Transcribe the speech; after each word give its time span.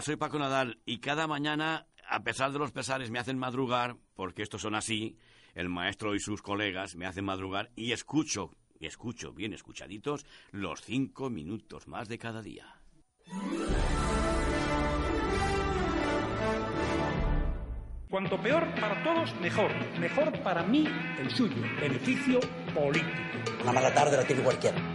Hola, 0.00 0.06
soy 0.06 0.16
Paco 0.16 0.38
Nadal 0.38 0.78
y 0.86 1.00
cada 1.00 1.26
mañana, 1.26 1.86
a 2.08 2.22
pesar 2.22 2.52
de 2.52 2.58
los 2.58 2.72
pesares, 2.72 3.10
me 3.10 3.18
hacen 3.18 3.36
madrugar, 3.36 3.98
porque 4.14 4.42
estos 4.42 4.62
son 4.62 4.74
así, 4.74 5.18
el 5.54 5.68
maestro 5.68 6.14
y 6.14 6.20
sus 6.20 6.40
colegas 6.40 6.96
me 6.96 7.04
hacen 7.04 7.26
madrugar 7.26 7.70
y 7.76 7.92
escucho, 7.92 8.56
y 8.78 8.86
escucho 8.86 9.34
bien 9.34 9.52
escuchaditos, 9.52 10.24
los 10.52 10.80
cinco 10.80 11.28
minutos 11.28 11.86
más 11.86 12.08
de 12.08 12.16
cada 12.16 12.40
día. 12.40 12.80
Cuanto 18.08 18.40
peor 18.40 18.74
para 18.80 19.04
todos, 19.04 19.38
mejor. 19.38 19.70
Mejor 19.98 20.42
para 20.42 20.62
mí, 20.62 20.88
el 21.18 21.30
suyo. 21.30 21.60
Beneficio 21.78 22.40
político. 22.74 23.10
Una 23.64 23.72
mala 23.72 23.92
tarde 23.92 24.16
la 24.16 24.26
tiene 24.26 24.42
cualquiera. 24.42 24.89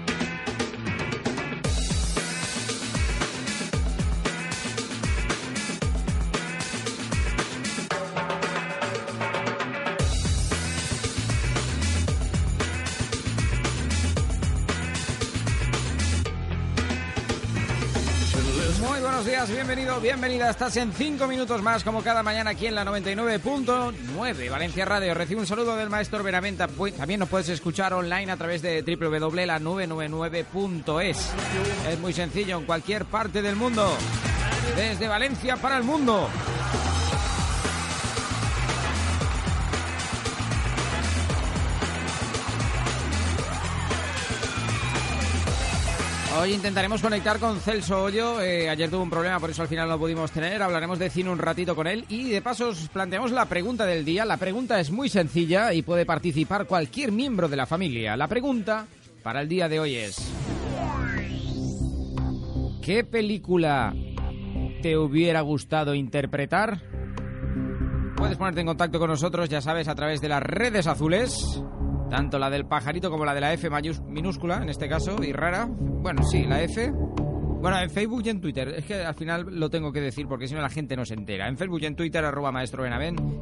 Bienvenido, 19.56 20.00
bienvenida. 20.02 20.50
Estás 20.50 20.76
en 20.78 20.92
5 20.94 21.28
minutos 21.28 21.62
más, 21.62 21.84
como 21.84 22.02
cada 22.04 22.24
mañana 22.24 22.50
aquí 22.52 22.68
en 22.68 22.76
la 22.76 22.84
99.9 22.86 24.50
Valencia 24.50 24.86
Radio. 24.86 25.14
Recibe 25.14 25.40
un 25.42 25.48
saludo 25.48 25.76
del 25.76 25.90
maestro 25.90 26.24
Benaventa. 26.24 26.68
Pu- 26.68 26.94
También 26.94 27.20
nos 27.22 27.28
puedes 27.30 27.50
escuchar 27.50 27.94
online 27.94 28.32
a 28.32 28.38
través 28.38 28.62
de 28.62 28.82
www.la999.es. 28.82 31.30
Es 31.90 32.00
muy 32.00 32.14
sencillo, 32.14 32.58
en 32.58 32.66
cualquier 32.66 33.06
parte 33.06 33.42
del 33.42 33.56
mundo. 33.56 33.96
Desde 34.76 35.08
Valencia 35.08 35.56
para 35.58 35.78
el 35.78 35.84
mundo. 35.84 36.28
Hoy 46.38 46.52
intentaremos 46.54 47.02
conectar 47.02 47.40
con 47.40 47.60
Celso 47.62 48.04
Hoyo. 48.04 48.42
Eh, 48.42 48.70
ayer 48.70 48.90
tuvo 48.90 49.04
un 49.04 49.10
problema, 49.10 49.40
por 49.40 49.50
eso 49.50 49.62
al 49.62 49.70
final 49.70 49.88
no 49.88 49.98
pudimos 49.98 50.32
tener. 50.32 50.62
Hablaremos 50.62 51.00
de 51.00 51.10
cine 51.10 51.30
un 51.30 51.38
ratito 51.38 51.76
con 51.76 51.88
él. 51.88 52.04
Y 52.10 52.30
de 52.30 52.42
paso 52.42 52.70
os 52.70 52.90
planteamos 52.90 53.32
la 53.32 53.46
pregunta 53.46 53.86
del 53.86 54.04
día. 54.04 54.26
La 54.26 54.36
pregunta 54.36 54.80
es 54.80 54.92
muy 54.92 55.08
sencilla 55.08 55.74
y 55.74 55.82
puede 55.82 56.06
participar 56.06 56.66
cualquier 56.66 57.14
miembro 57.14 57.48
de 57.48 57.56
la 57.56 57.66
familia. 57.66 58.18
La 58.18 58.28
pregunta 58.28 58.86
para 59.24 59.42
el 59.42 59.48
día 59.48 59.70
de 59.70 59.80
hoy 59.80 59.96
es... 59.96 60.18
¿Qué 62.82 63.04
película 63.04 63.96
te 64.82 64.98
hubiera 64.98 65.42
gustado 65.42 65.96
interpretar? 65.96 66.82
Puedes 68.18 68.38
ponerte 68.38 68.62
en 68.62 68.68
contacto 68.68 69.00
con 69.00 69.10
nosotros, 69.10 69.48
ya 69.50 69.62
sabes, 69.62 69.88
a 69.88 69.96
través 69.96 70.22
de 70.22 70.30
las 70.30 70.44
redes 70.44 70.86
azules. 70.86 71.62
Tanto 72.10 72.40
la 72.40 72.50
del 72.50 72.66
pajarito 72.66 73.10
como 73.10 73.24
la 73.26 73.34
de 73.34 73.42
la 73.42 73.52
F 73.54 73.70
minúscula, 74.08 74.62
en 74.62 74.70
este 74.70 74.88
caso, 74.88 75.22
y 75.24 75.34
rara. 75.34 75.68
Bueno, 75.70 76.24
sí, 76.24 76.46
la 76.46 76.62
F. 76.62 76.90
Bueno, 76.92 77.78
en 77.80 77.90
Facebook 77.90 78.22
y 78.26 78.30
en 78.30 78.40
Twitter. 78.42 78.70
Es 78.70 78.86
que 78.86 79.04
al 79.04 79.16
final 79.16 79.48
lo 79.50 79.72
tengo 79.72 79.92
que 79.92 80.00
decir 80.00 80.28
porque 80.28 80.48
si 80.48 80.54
no 80.54 80.62
la 80.62 80.70
gente 80.70 80.96
no 80.96 81.04
se 81.04 81.16
entera. 81.16 81.48
En 81.48 81.58
Facebook 81.58 81.82
y 81.82 81.88
en 81.88 81.96
Twitter, 81.96 82.24
arroba 82.24 82.52
maestro. 82.52 82.86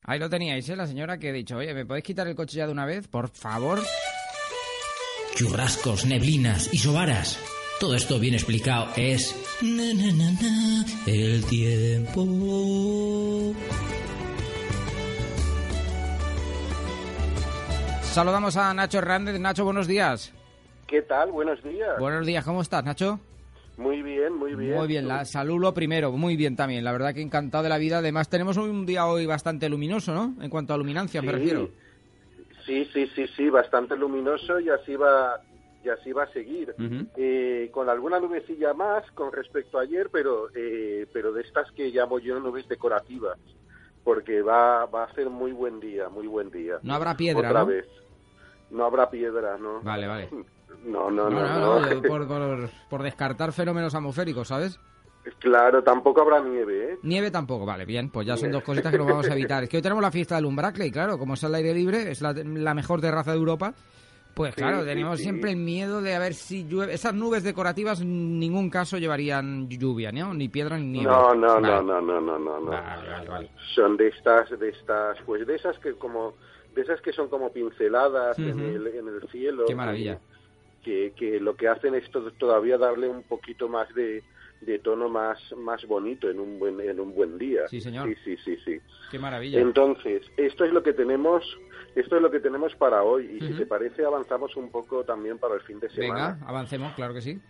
Ahí 0.05 0.19
lo 0.19 0.31
teníais, 0.31 0.67
¿eh? 0.71 0.77
La 0.77 0.87
señora 0.87 1.19
que 1.19 1.29
ha 1.29 1.33
dicho, 1.33 1.59
oye, 1.59 1.75
¿me 1.75 1.85
podéis 1.85 2.05
quitar 2.07 2.27
el 2.29 2.35
coche 2.35 2.57
ya 2.57 2.67
de 2.67 2.73
una 2.73 2.87
vez? 2.87 3.09
Por 3.09 3.29
favor. 3.29 3.83
Churrascos, 5.35 6.07
neblinas 6.07 6.73
y 6.73 6.79
sobaras. 6.79 7.39
Todo 7.79 7.95
esto 7.95 8.19
bien 8.19 8.33
explicado 8.33 8.89
es 8.97 9.37
na, 9.61 9.93
na, 9.93 10.13
na, 10.13 10.31
na, 10.31 10.87
el 11.07 11.45
tiempo. 11.45 12.25
Saludamos 18.03 18.57
a 18.57 18.73
Nacho 18.73 18.97
Hernández. 18.97 19.39
Nacho, 19.39 19.65
buenos 19.65 19.87
días. 19.87 20.33
¿Qué 20.87 21.03
tal? 21.03 21.31
Buenos 21.33 21.63
días. 21.63 21.99
Buenos 21.99 22.27
días, 22.27 22.45
¿cómo 22.45 22.61
estás, 22.63 22.85
Nacho? 22.85 23.19
Muy 23.77 24.03
bien, 24.03 24.35
muy 24.35 24.55
bien. 24.55 24.75
Muy 24.75 24.87
bien, 24.87 25.09
la 25.09 25.25
salud 25.25 25.59
lo 25.61 25.75
primero, 25.75 26.13
muy 26.13 26.37
bien 26.37 26.55
también. 26.57 26.85
La 26.85 26.93
verdad 26.93 27.13
que 27.15 27.23
encantado 27.23 27.65
de 27.65 27.71
la 27.71 27.79
vida. 27.79 27.99
Además, 27.99 28.29
tenemos 28.29 28.57
un 28.57 28.87
día 28.87 29.07
hoy 29.07 29.27
bastante 29.27 29.69
luminoso, 29.69 30.15
¿no? 30.15 30.35
En 30.43 30.51
cuanto 30.51 30.75
a 30.75 30.79
luminancia, 30.79 31.23
me 31.23 31.29
Sí. 31.33 31.35
refiero. 31.39 31.69
Sí, 32.67 32.85
sí, 32.93 33.07
sí, 33.15 33.27
sí, 33.37 33.51
bastante 33.51 33.97
luminoso 33.97 34.61
y 34.61 34.71
así 34.71 34.95
va, 34.97 35.41
y 35.85 35.89
así 35.89 36.13
va 36.13 36.23
a 36.25 36.33
seguir. 36.33 36.75
Eh, 37.17 37.69
con 37.73 37.89
alguna 37.89 38.21
nubecilla 38.21 38.73
más 38.75 39.05
con 39.13 39.33
respecto 39.33 39.79
a 39.79 39.83
ayer, 39.83 40.09
pero, 40.13 40.49
eh, 40.55 41.07
pero 41.13 41.33
de 41.33 41.43
estas 41.43 41.71
que 41.73 41.89
llamo 41.91 42.19
yo 42.21 42.39
nubes 42.41 42.67
decorativas, 42.69 43.39
porque 44.03 44.41
va, 44.41 44.87
va 44.87 45.05
a 45.05 45.15
ser 45.15 45.29
muy 45.29 45.53
buen 45.53 45.81
día, 45.81 46.09
muy 46.09 46.27
buen 46.27 46.51
día. 46.51 46.79
No 46.83 46.95
habrá 46.95 47.17
piedra, 47.17 47.49
Otra 47.49 47.61
¿no? 47.61 47.67
vez. 47.67 47.87
No 48.71 48.85
habrá 48.85 49.11
piedra, 49.11 49.59
¿no? 49.59 49.83
Vale, 49.83 50.07
vale. 50.07 50.29
No, 50.85 51.11
no, 51.11 51.29
No, 51.29 51.41
no. 51.41 51.49
no, 51.59 51.81
no. 51.81 51.95
no, 51.95 52.03
por, 52.09 52.27
por- 52.29 52.71
por 52.91 53.03
descartar 53.03 53.53
fenómenos 53.53 53.95
atmosféricos, 53.95 54.49
¿sabes? 54.49 54.79
Claro, 55.39 55.83
tampoco 55.83 56.21
habrá 56.21 56.41
nieve, 56.41 56.93
¿eh? 56.93 56.99
Nieve 57.03 57.31
tampoco, 57.31 57.65
vale, 57.65 57.87
bien, 57.87 58.11
pues 58.11 58.27
ya 58.27 58.37
son 58.37 58.51
dos 58.53 58.63
cositas 58.63 58.93
que 58.93 58.99
nos 58.99 59.07
vamos 59.07 59.29
a 59.29 59.33
evitar. 59.33 59.63
Es 59.63 59.71
que 59.71 59.79
hoy 59.79 59.83
tenemos 59.83 60.03
la 60.03 60.11
fiesta 60.11 60.35
del 60.37 60.45
Umbracle 60.45 60.87
y 60.87 60.91
claro, 60.91 61.17
como 61.19 61.33
es 61.35 61.43
al 61.45 61.55
aire 61.55 61.73
libre, 61.73 62.11
es 62.11 62.21
la, 62.21 62.35
la 62.35 62.75
mejor 62.75 63.01
terraza 63.01 63.31
de 63.33 63.39
Europa, 63.39 63.73
pues 64.35 64.53
Sí, 64.55 64.61
claro, 64.61 64.81
sí, 64.81 64.87
tenemos 64.87 65.17
sí. 65.17 65.23
siempre 65.23 65.53
el 65.53 65.57
miedo 65.57 66.03
de 66.03 66.15
a 66.15 66.19
ver 66.19 66.35
si 66.35 66.65
llueve. 66.67 66.93
Esas 66.93 67.15
nubes 67.15 67.43
decorativas 67.43 68.03
en 68.03 68.39
ningún 68.39 68.69
caso 68.69 68.99
llevarían 68.99 69.67
lluvia, 69.71 70.13
¿no? 70.13 70.35
Ni 70.35 70.49
piedra 70.51 70.77
ni 70.77 70.89
nieve. 70.89 71.11
No, 71.11 71.35
no, 71.35 71.55
Vale. 71.55 71.69
no, 71.69 71.83
no, 71.83 72.01
no, 72.03 72.21
no, 72.21 72.39
no, 72.39 72.61
no. 72.61 72.71
Vale, 72.71 73.09
vale, 73.09 73.29
vale. 73.31 73.51
Son 73.75 73.97
de 73.97 74.09
estas, 74.09 74.51
de 74.59 74.69
estas, 74.69 75.17
pues 75.25 75.47
de 75.47 75.55
esas 75.55 75.79
que 75.79 75.95
como, 75.95 76.35
de 76.75 76.83
esas 76.83 77.01
que 77.01 77.13
son 77.13 77.29
como 77.29 77.51
pinceladas 77.51 78.39
en, 78.39 78.61
el, 78.61 78.87
en 78.89 79.09
el 79.09 79.27
cielo. 79.31 79.65
Qué 79.67 79.75
maravilla. 79.75 80.19
Que, 80.85 81.13
que 81.17 81.41
lo 81.41 81.57
que 81.57 81.67
hacen 81.67 81.95
es 81.95 82.09
to- 82.11 82.31
todavía 82.33 82.77
darle 82.77 83.09
un 83.09 83.23
poquito 83.23 83.69
más 83.71 83.93
de, 83.95 84.23
de 84.61 84.79
tono 84.81 85.09
más, 85.09 85.39
más 85.57 85.85
bonito 85.87 86.29
en 86.29 86.39
un 86.39 86.59
buen, 86.59 86.79
en 86.79 87.01
un 87.01 87.15
buen 87.15 87.39
día. 87.39 87.67
Sí, 87.69 87.81
señor. 87.81 88.07
Sí, 88.07 88.15
sí, 88.23 88.37
sí, 88.45 88.57
sí. 88.65 88.79
Qué 89.11 89.19
maravilla. 89.19 89.61
Entonces, 89.61 90.23
esto 90.37 90.65
es 90.67 90.73
lo 90.73 90.83
que 90.83 90.93
tenemos, 90.93 91.43
esto 91.95 92.17
es 92.17 92.23
lo 92.23 92.31
que 92.31 92.39
tenemos 92.41 92.75
para 92.77 93.03
hoy. 93.03 93.25
Y 93.25 93.41
si 93.41 93.55
te 93.55 93.65
parece, 93.67 94.05
avanzamos 94.05 94.55
un 94.57 94.71
poco 94.71 95.05
también 95.05 95.39
para 95.39 95.55
el 95.55 95.63
fin 95.63 95.81
de 95.81 95.89
semana. 95.89 96.33
Venga, 96.39 96.47
avancemos, 96.51 96.93
claro 96.95 97.15
que 97.15 97.23
sí. 97.23 97.41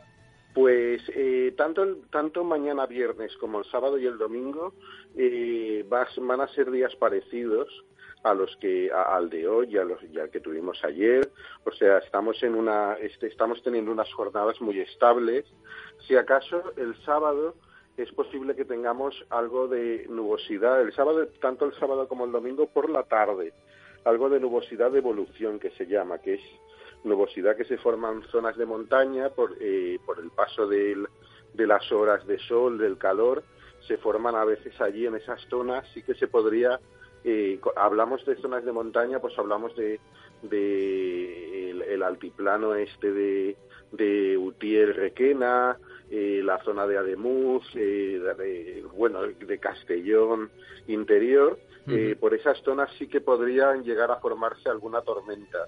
Pues 0.54 1.02
eh, 1.08 1.52
tanto 1.56 1.82
el- 1.82 2.02
tanto 2.12 2.44
mañana 2.44 2.86
viernes 2.86 3.36
como 3.38 3.58
el 3.58 3.64
sábado 3.64 3.98
y 3.98 4.06
el 4.06 4.16
domingo 4.16 4.72
eh, 5.16 5.84
vas- 5.88 6.16
van 6.20 6.40
a 6.40 6.46
ser 6.48 6.70
días 6.70 6.94
parecidos 6.94 7.68
a 8.24 8.34
los 8.34 8.56
que 8.56 8.90
a- 8.90 9.14
al 9.16 9.30
de 9.30 9.46
hoy 9.46 9.76
a 9.78 9.84
los 9.84 10.02
y 10.02 10.18
al 10.18 10.30
que 10.30 10.40
tuvimos 10.40 10.82
ayer. 10.84 11.30
O 11.64 11.70
sea, 11.72 11.98
estamos 11.98 12.42
en 12.42 12.54
una 12.56 12.94
este, 12.94 13.28
estamos 13.28 13.62
teniendo 13.62 13.92
unas 13.92 14.12
jornadas 14.12 14.60
muy 14.60 14.80
estables. 14.80 15.44
Si 16.08 16.16
acaso 16.16 16.72
el 16.76 16.96
sábado 17.04 17.54
es 17.96 18.10
posible 18.12 18.56
que 18.56 18.64
tengamos 18.64 19.14
algo 19.30 19.68
de 19.68 20.06
nubosidad. 20.08 20.80
El 20.82 20.92
sábado 20.92 21.28
tanto 21.40 21.64
el 21.66 21.74
sábado 21.74 22.08
como 22.08 22.24
el 22.24 22.32
domingo 22.32 22.66
por 22.66 22.90
la 22.90 23.04
tarde 23.04 23.52
algo 24.04 24.28
de 24.28 24.38
nubosidad 24.40 24.90
de 24.90 24.98
evolución 24.98 25.58
que 25.58 25.70
se 25.70 25.86
llama, 25.86 26.18
que 26.18 26.34
es 26.34 26.40
nubosidad 27.04 27.56
que 27.56 27.64
se 27.64 27.78
forma 27.78 28.10
en 28.10 28.22
zonas 28.24 28.54
de 28.56 28.66
montaña 28.66 29.30
por, 29.30 29.56
eh, 29.60 29.98
por 30.04 30.18
el 30.18 30.30
paso 30.30 30.66
del- 30.66 31.06
de 31.54 31.66
las 31.66 31.90
horas 31.92 32.26
de 32.26 32.38
sol, 32.40 32.76
del 32.76 32.98
calor, 32.98 33.42
se 33.86 33.96
forman 33.98 34.34
a 34.34 34.44
veces 34.44 34.78
allí 34.80 35.06
en 35.06 35.14
esas 35.14 35.40
zonas, 35.48 35.86
sí 35.94 36.02
que 36.02 36.14
se 36.14 36.26
podría, 36.28 36.78
eh, 37.24 37.58
hablamos 37.76 38.24
de 38.26 38.36
zonas 38.36 38.64
de 38.64 38.72
montaña, 38.72 39.18
pues 39.18 39.38
hablamos 39.38 39.74
de, 39.76 39.98
de 40.42 41.70
el, 41.70 42.02
altiplano 42.02 42.74
este 42.74 43.12
de, 43.12 43.56
de 43.92 44.36
Utiel 44.36 44.94
Requena, 44.94 45.78
eh, 46.10 46.42
la 46.44 46.62
zona 46.62 46.86
de 46.86 46.98
Ademuz, 46.98 47.64
eh, 47.74 48.84
bueno, 48.94 49.22
de 49.22 49.58
Castellón 49.58 50.50
interior, 50.86 51.58
eh, 51.86 52.16
por 52.18 52.34
esas 52.34 52.58
zonas 52.62 52.90
sí 52.98 53.06
que 53.08 53.20
podrían 53.20 53.82
llegar 53.84 54.10
a 54.10 54.16
formarse 54.16 54.68
alguna 54.68 55.02
tormenta, 55.02 55.58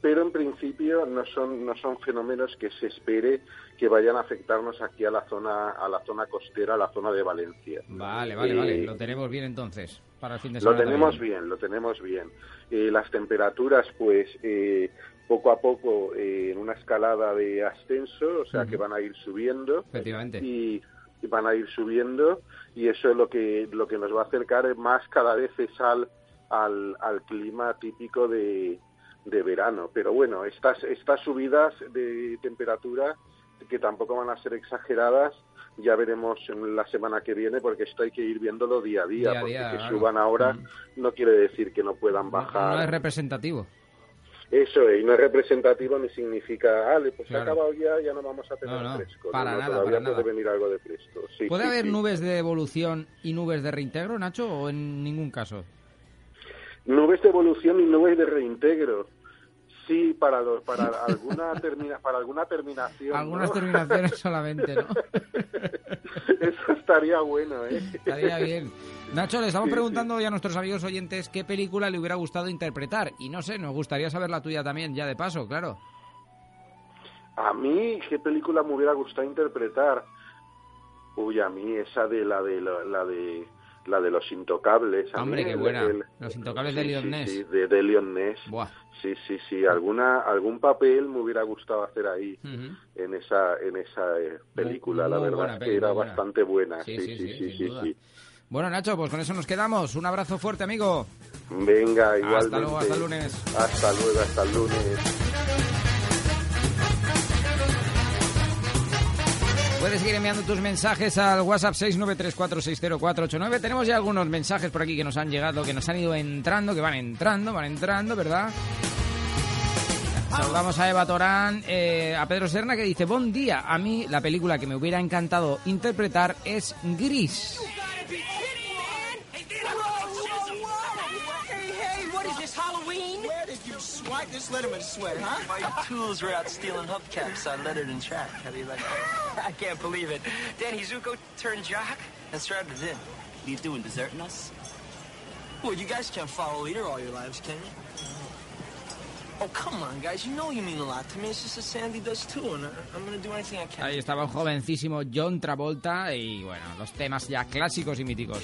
pero 0.00 0.22
en 0.22 0.30
principio 0.32 1.06
no 1.06 1.24
son 1.26 1.64
no 1.64 1.74
son 1.76 1.98
fenómenos 2.00 2.56
que 2.56 2.70
se 2.72 2.88
espere 2.88 3.40
que 3.78 3.88
vayan 3.88 4.16
a 4.16 4.20
afectarnos 4.20 4.80
aquí 4.82 5.04
a 5.04 5.10
la 5.10 5.22
zona 5.28 5.70
a 5.70 5.88
la 5.88 6.00
zona 6.04 6.26
costera, 6.26 6.74
a 6.74 6.76
la 6.76 6.88
zona 6.92 7.10
de 7.12 7.22
Valencia. 7.22 7.82
Vale, 7.88 8.34
vale, 8.36 8.52
Eh, 8.52 8.56
vale. 8.56 8.82
Lo 8.84 8.96
tenemos 8.96 9.30
bien 9.30 9.44
entonces 9.44 10.00
para 10.20 10.34
el 10.34 10.40
fin 10.40 10.52
de 10.52 10.60
Lo 10.60 10.70
semana. 10.72 10.84
tenemos 10.84 11.14
también. 11.16 11.32
bien, 11.38 11.48
lo 11.48 11.56
tenemos 11.56 12.00
bien. 12.02 12.30
Eh, 12.70 12.90
las 12.92 13.10
temperaturas, 13.10 13.86
pues, 13.98 14.28
eh, 14.42 14.88
poco 15.26 15.50
a 15.50 15.60
poco 15.60 16.14
eh, 16.14 16.50
en 16.52 16.58
una 16.58 16.74
escalada 16.74 17.34
de 17.34 17.64
ascenso, 17.64 18.40
o 18.42 18.44
sea 18.46 18.66
que 18.66 18.76
van 18.76 18.92
a 18.92 19.00
ir 19.00 19.14
subiendo 19.16 19.80
Efectivamente. 19.88 20.38
y, 20.38 20.80
y 21.22 21.26
van 21.28 21.46
a 21.46 21.54
ir 21.54 21.68
subiendo 21.70 22.40
y 22.74 22.88
eso 22.88 23.10
es 23.10 23.16
lo 23.16 23.28
que 23.28 23.68
lo 23.72 23.86
que 23.86 23.96
nos 23.98 24.14
va 24.14 24.22
a 24.22 24.24
acercar 24.24 24.76
más 24.76 25.06
cada 25.08 25.34
vez 25.36 25.50
es 25.58 25.80
al 25.80 26.08
al, 26.50 26.96
al 27.00 27.22
clima 27.22 27.74
típico 27.78 28.28
de, 28.28 28.78
de 29.24 29.42
verano. 29.42 29.88
Pero 29.94 30.12
bueno, 30.12 30.44
estas 30.44 30.82
estas 30.84 31.20
subidas 31.20 31.72
de 31.92 32.38
temperatura 32.42 33.14
que 33.70 33.78
tampoco 33.78 34.16
van 34.16 34.28
a 34.28 34.36
ser 34.42 34.54
exageradas, 34.54 35.32
ya 35.78 35.94
veremos 35.94 36.38
en 36.48 36.74
la 36.74 36.84
semana 36.88 37.20
que 37.20 37.32
viene, 37.32 37.60
porque 37.60 37.84
esto 37.84 38.02
hay 38.02 38.10
que 38.10 38.20
ir 38.20 38.40
viéndolo 38.40 38.82
día 38.82 39.04
a 39.04 39.06
día, 39.06 39.30
porque 39.40 39.52
día, 39.52 39.70
que 39.70 39.76
claro. 39.78 39.96
suban 39.98 40.16
ahora 40.18 40.52
Mm. 40.54 40.64
no 40.96 41.12
quiere 41.12 41.32
decir 41.32 41.72
que 41.72 41.82
no 41.84 41.94
puedan 41.94 42.26
No, 42.26 42.30
bajar. 42.32 42.76
no 42.76 42.82
es 42.82 42.90
representativo. 42.90 43.66
Eso 44.52 44.86
es, 44.86 45.00
y 45.00 45.04
no 45.04 45.14
es 45.14 45.18
representativo 45.18 45.98
ni 45.98 46.10
significa, 46.10 46.94
ale, 46.94 47.10
pues 47.12 47.26
se 47.26 47.34
ha 47.36 47.40
acabado 47.42 47.72
ya, 47.72 47.98
ya 48.04 48.12
no 48.12 48.20
vamos 48.20 48.44
a 48.52 48.56
tener 48.56 48.74
No, 48.74 48.82
no, 48.82 48.96
fresco. 48.98 49.30
para 49.30 49.52
No, 49.52 49.58
nada, 49.58 49.66
todavía 49.72 49.92
para 49.92 50.04
puede 50.04 50.10
nada. 50.16 50.22
venir 50.22 50.48
algo 50.48 50.68
de 50.68 50.78
fresco. 50.78 51.20
Sí, 51.38 51.46
¿Puede 51.46 51.62
sí, 51.62 51.68
haber 51.70 51.84
sí. 51.86 51.90
nubes 51.90 52.20
de 52.20 52.36
evolución 52.38 53.06
y 53.22 53.32
nubes 53.32 53.62
de 53.62 53.70
reintegro, 53.70 54.18
Nacho, 54.18 54.46
o 54.52 54.68
en 54.68 55.02
ningún 55.02 55.30
caso? 55.30 55.64
Nubes 56.84 57.22
de 57.22 57.30
evolución 57.30 57.80
y 57.80 57.84
nubes 57.86 58.18
de 58.18 58.26
reintegro. 58.26 59.08
Sí, 59.86 60.14
para 60.14 60.40
los, 60.40 60.62
para 60.62 60.84
alguna 61.08 61.52
termina, 61.54 61.98
para 61.98 62.18
alguna 62.18 62.44
terminación. 62.46 63.16
Algunas 63.16 63.48
¿no? 63.48 63.54
terminaciones 63.54 64.12
solamente, 64.18 64.74
¿no? 64.74 64.86
Eso 66.40 66.72
estaría 66.72 67.20
bueno, 67.20 67.64
¿eh? 67.66 67.82
Estaría 67.92 68.38
bien. 68.38 68.72
Nacho, 69.14 69.40
le 69.40 69.48
estamos 69.48 69.68
Sí, 69.68 69.72
preguntando 69.72 70.14
hoy 70.14 70.24
a 70.24 70.30
nuestros 70.30 70.56
amigos 70.56 70.84
oyentes 70.84 71.28
qué 71.28 71.44
película 71.44 71.90
le 71.90 71.98
hubiera 71.98 72.14
gustado 72.14 72.48
interpretar. 72.48 73.12
Y 73.18 73.28
no 73.28 73.42
sé, 73.42 73.58
nos 73.58 73.72
gustaría 73.72 74.08
saber 74.08 74.30
la 74.30 74.40
tuya 74.40 74.62
también, 74.62 74.94
ya 74.94 75.06
de 75.06 75.16
paso, 75.16 75.46
claro. 75.48 75.78
A 77.36 77.52
mí, 77.52 77.98
¿qué 78.08 78.18
película 78.18 78.62
me 78.62 78.74
hubiera 78.74 78.92
gustado 78.92 79.26
interpretar? 79.26 80.04
Uy, 81.16 81.40
a 81.40 81.48
mí 81.48 81.76
esa 81.76 82.06
de 82.06 82.24
la 82.24 82.42
de 82.42 82.60
la, 82.60 82.84
la 82.84 83.04
de 83.04 83.46
la 83.86 84.00
de 84.00 84.10
los 84.10 84.30
intocables. 84.32 85.12
Hombre, 85.14 85.44
qué 85.44 85.54
buena. 85.56 85.82
el- 85.82 86.04
Los 86.20 86.34
intocables 86.36 86.74
de 86.74 86.84
Leon 86.84 87.02
sí, 87.04 87.08
Ness. 87.10 87.30
sí, 87.30 87.44
de, 87.44 87.66
de 87.66 87.82
Leon 87.82 88.14
Ness. 88.14 88.38
Buah. 88.48 88.68
Sí, 89.00 89.14
sí, 89.26 89.36
sí. 89.48 89.66
Alguna, 89.66 90.20
algún 90.20 90.60
papel 90.60 91.08
me 91.08 91.18
hubiera 91.20 91.42
gustado 91.42 91.82
hacer 91.84 92.06
ahí 92.06 92.38
en 92.94 93.14
esa, 93.14 93.58
en 93.58 93.76
esa 93.76 94.18
eh, 94.20 94.38
película. 94.54 95.08
la 95.08 95.16
muy 95.16 95.24
verdad 95.24 95.36
buena 95.38 95.54
es 95.54 95.58
que 95.60 95.76
era 95.76 95.90
buena. 95.92 96.10
bastante 96.12 96.42
buena. 96.44 96.84
Sí, 96.84 96.98
Sí, 97.00 97.16
sí, 97.18 97.68
sí. 97.82 97.96
Bueno, 98.48 98.68
Nacho, 98.70 98.96
pues 98.96 99.10
con 99.10 99.18
eso 99.18 99.32
nos 99.34 99.46
quedamos. 99.46 99.96
Un 99.96 100.04
abrazo 100.06 100.38
fuerte, 100.38 100.62
amigo. 100.64 101.06
Venga, 101.50 102.18
igualmente. 102.18 102.36
Hasta 102.36 102.58
luego, 102.60 102.78
hasta 102.78 102.94
el 102.94 103.00
lunes. 103.00 103.44
Hasta 103.58 103.92
luego, 103.92 104.20
hasta 104.20 104.42
el 104.42 104.52
lunes. 104.54 105.81
Puedes 109.82 109.98
seguir 109.98 110.14
enviando 110.14 110.42
tus 110.42 110.60
mensajes 110.60 111.18
al 111.18 111.40
WhatsApp 111.40 111.74
693460489. 111.74 113.60
Tenemos 113.60 113.84
ya 113.84 113.96
algunos 113.96 114.28
mensajes 114.28 114.70
por 114.70 114.80
aquí 114.80 114.96
que 114.96 115.02
nos 115.02 115.16
han 115.16 115.28
llegado, 115.28 115.64
que 115.64 115.74
nos 115.74 115.88
han 115.88 115.96
ido 115.96 116.14
entrando, 116.14 116.72
que 116.72 116.80
van 116.80 116.94
entrando, 116.94 117.52
van 117.52 117.64
entrando, 117.64 118.14
¿verdad? 118.14 118.48
Saludamos 120.30 120.78
a 120.78 120.88
Eva 120.88 121.04
Torán, 121.04 121.64
eh, 121.66 122.14
a 122.16 122.24
Pedro 122.26 122.46
Serna 122.46 122.76
que 122.76 122.84
dice, 122.84 123.06
buen 123.06 123.32
día, 123.32 123.64
a 123.66 123.76
mí 123.76 124.06
la 124.08 124.20
película 124.20 124.56
que 124.56 124.68
me 124.68 124.76
hubiera 124.76 125.00
encantado 125.00 125.58
interpretar 125.64 126.36
es 126.44 126.76
Gris. 126.96 127.58
Did 134.20 134.28
you 134.28 134.32
this 134.34 134.50
Letterman 134.50 134.82
sweat, 134.82 135.16
huh? 135.18 135.42
My 135.48 135.82
tools 135.84 136.22
were 136.22 136.32
out 136.32 136.48
stealing 136.48 136.86
hubcaps 136.88 137.50
on 137.50 137.58
Letterman 137.64 138.02
track. 138.02 138.30
How 138.30 138.50
do 138.50 138.58
you 138.58 138.64
like 138.64 138.78
that? 138.78 139.44
I 139.46 139.52
can't 139.52 139.80
believe 139.80 140.10
it. 140.10 140.20
Danny 140.58 140.80
Zuko 140.80 141.16
turned 141.36 141.64
jock? 141.64 141.98
That's 142.30 142.50
right, 142.50 142.62
it 142.62 142.80
did. 142.80 142.96
What 142.96 143.46
are 143.46 143.50
you 143.50 143.56
doing, 143.56 143.82
deserting 143.82 144.20
us? 144.20 144.52
Well, 145.62 145.74
you 145.74 145.86
guys 145.86 146.10
can't 146.10 146.28
follow 146.30 146.62
leader 146.64 146.84
all 146.84 146.98
your 147.00 147.12
lives, 147.12 147.40
can 147.40 147.54
you? 147.54 147.70
Oh, 149.40 149.48
come 149.48 149.82
on, 149.82 149.98
guys. 150.00 150.24
You 150.24 150.34
know 150.36 150.50
you 150.50 150.62
mean 150.62 150.78
a 150.78 150.84
lot 150.84 151.08
to 151.08 151.18
me. 151.18 151.30
It's 151.30 151.42
just 151.42 151.56
that 151.56 151.62
Sandy 151.62 151.98
does 151.98 152.24
too, 152.26 152.54
and 152.54 152.64
I- 152.66 152.70
I'm 152.94 153.04
gonna 153.04 153.18
do 153.18 153.32
anything 153.32 153.58
I 153.58 153.66
can. 153.66 153.84
Ahí 153.84 153.98
estaba 153.98 154.22
un 154.24 154.28
jovencísimo 154.28 155.02
John 155.12 155.40
Travolta 155.40 156.14
y 156.14 156.44
bueno, 156.44 156.62
los 156.78 156.92
temas 156.92 157.26
ya 157.28 157.44
clásicos 157.44 157.98
y 157.98 158.04
míticos. 158.04 158.42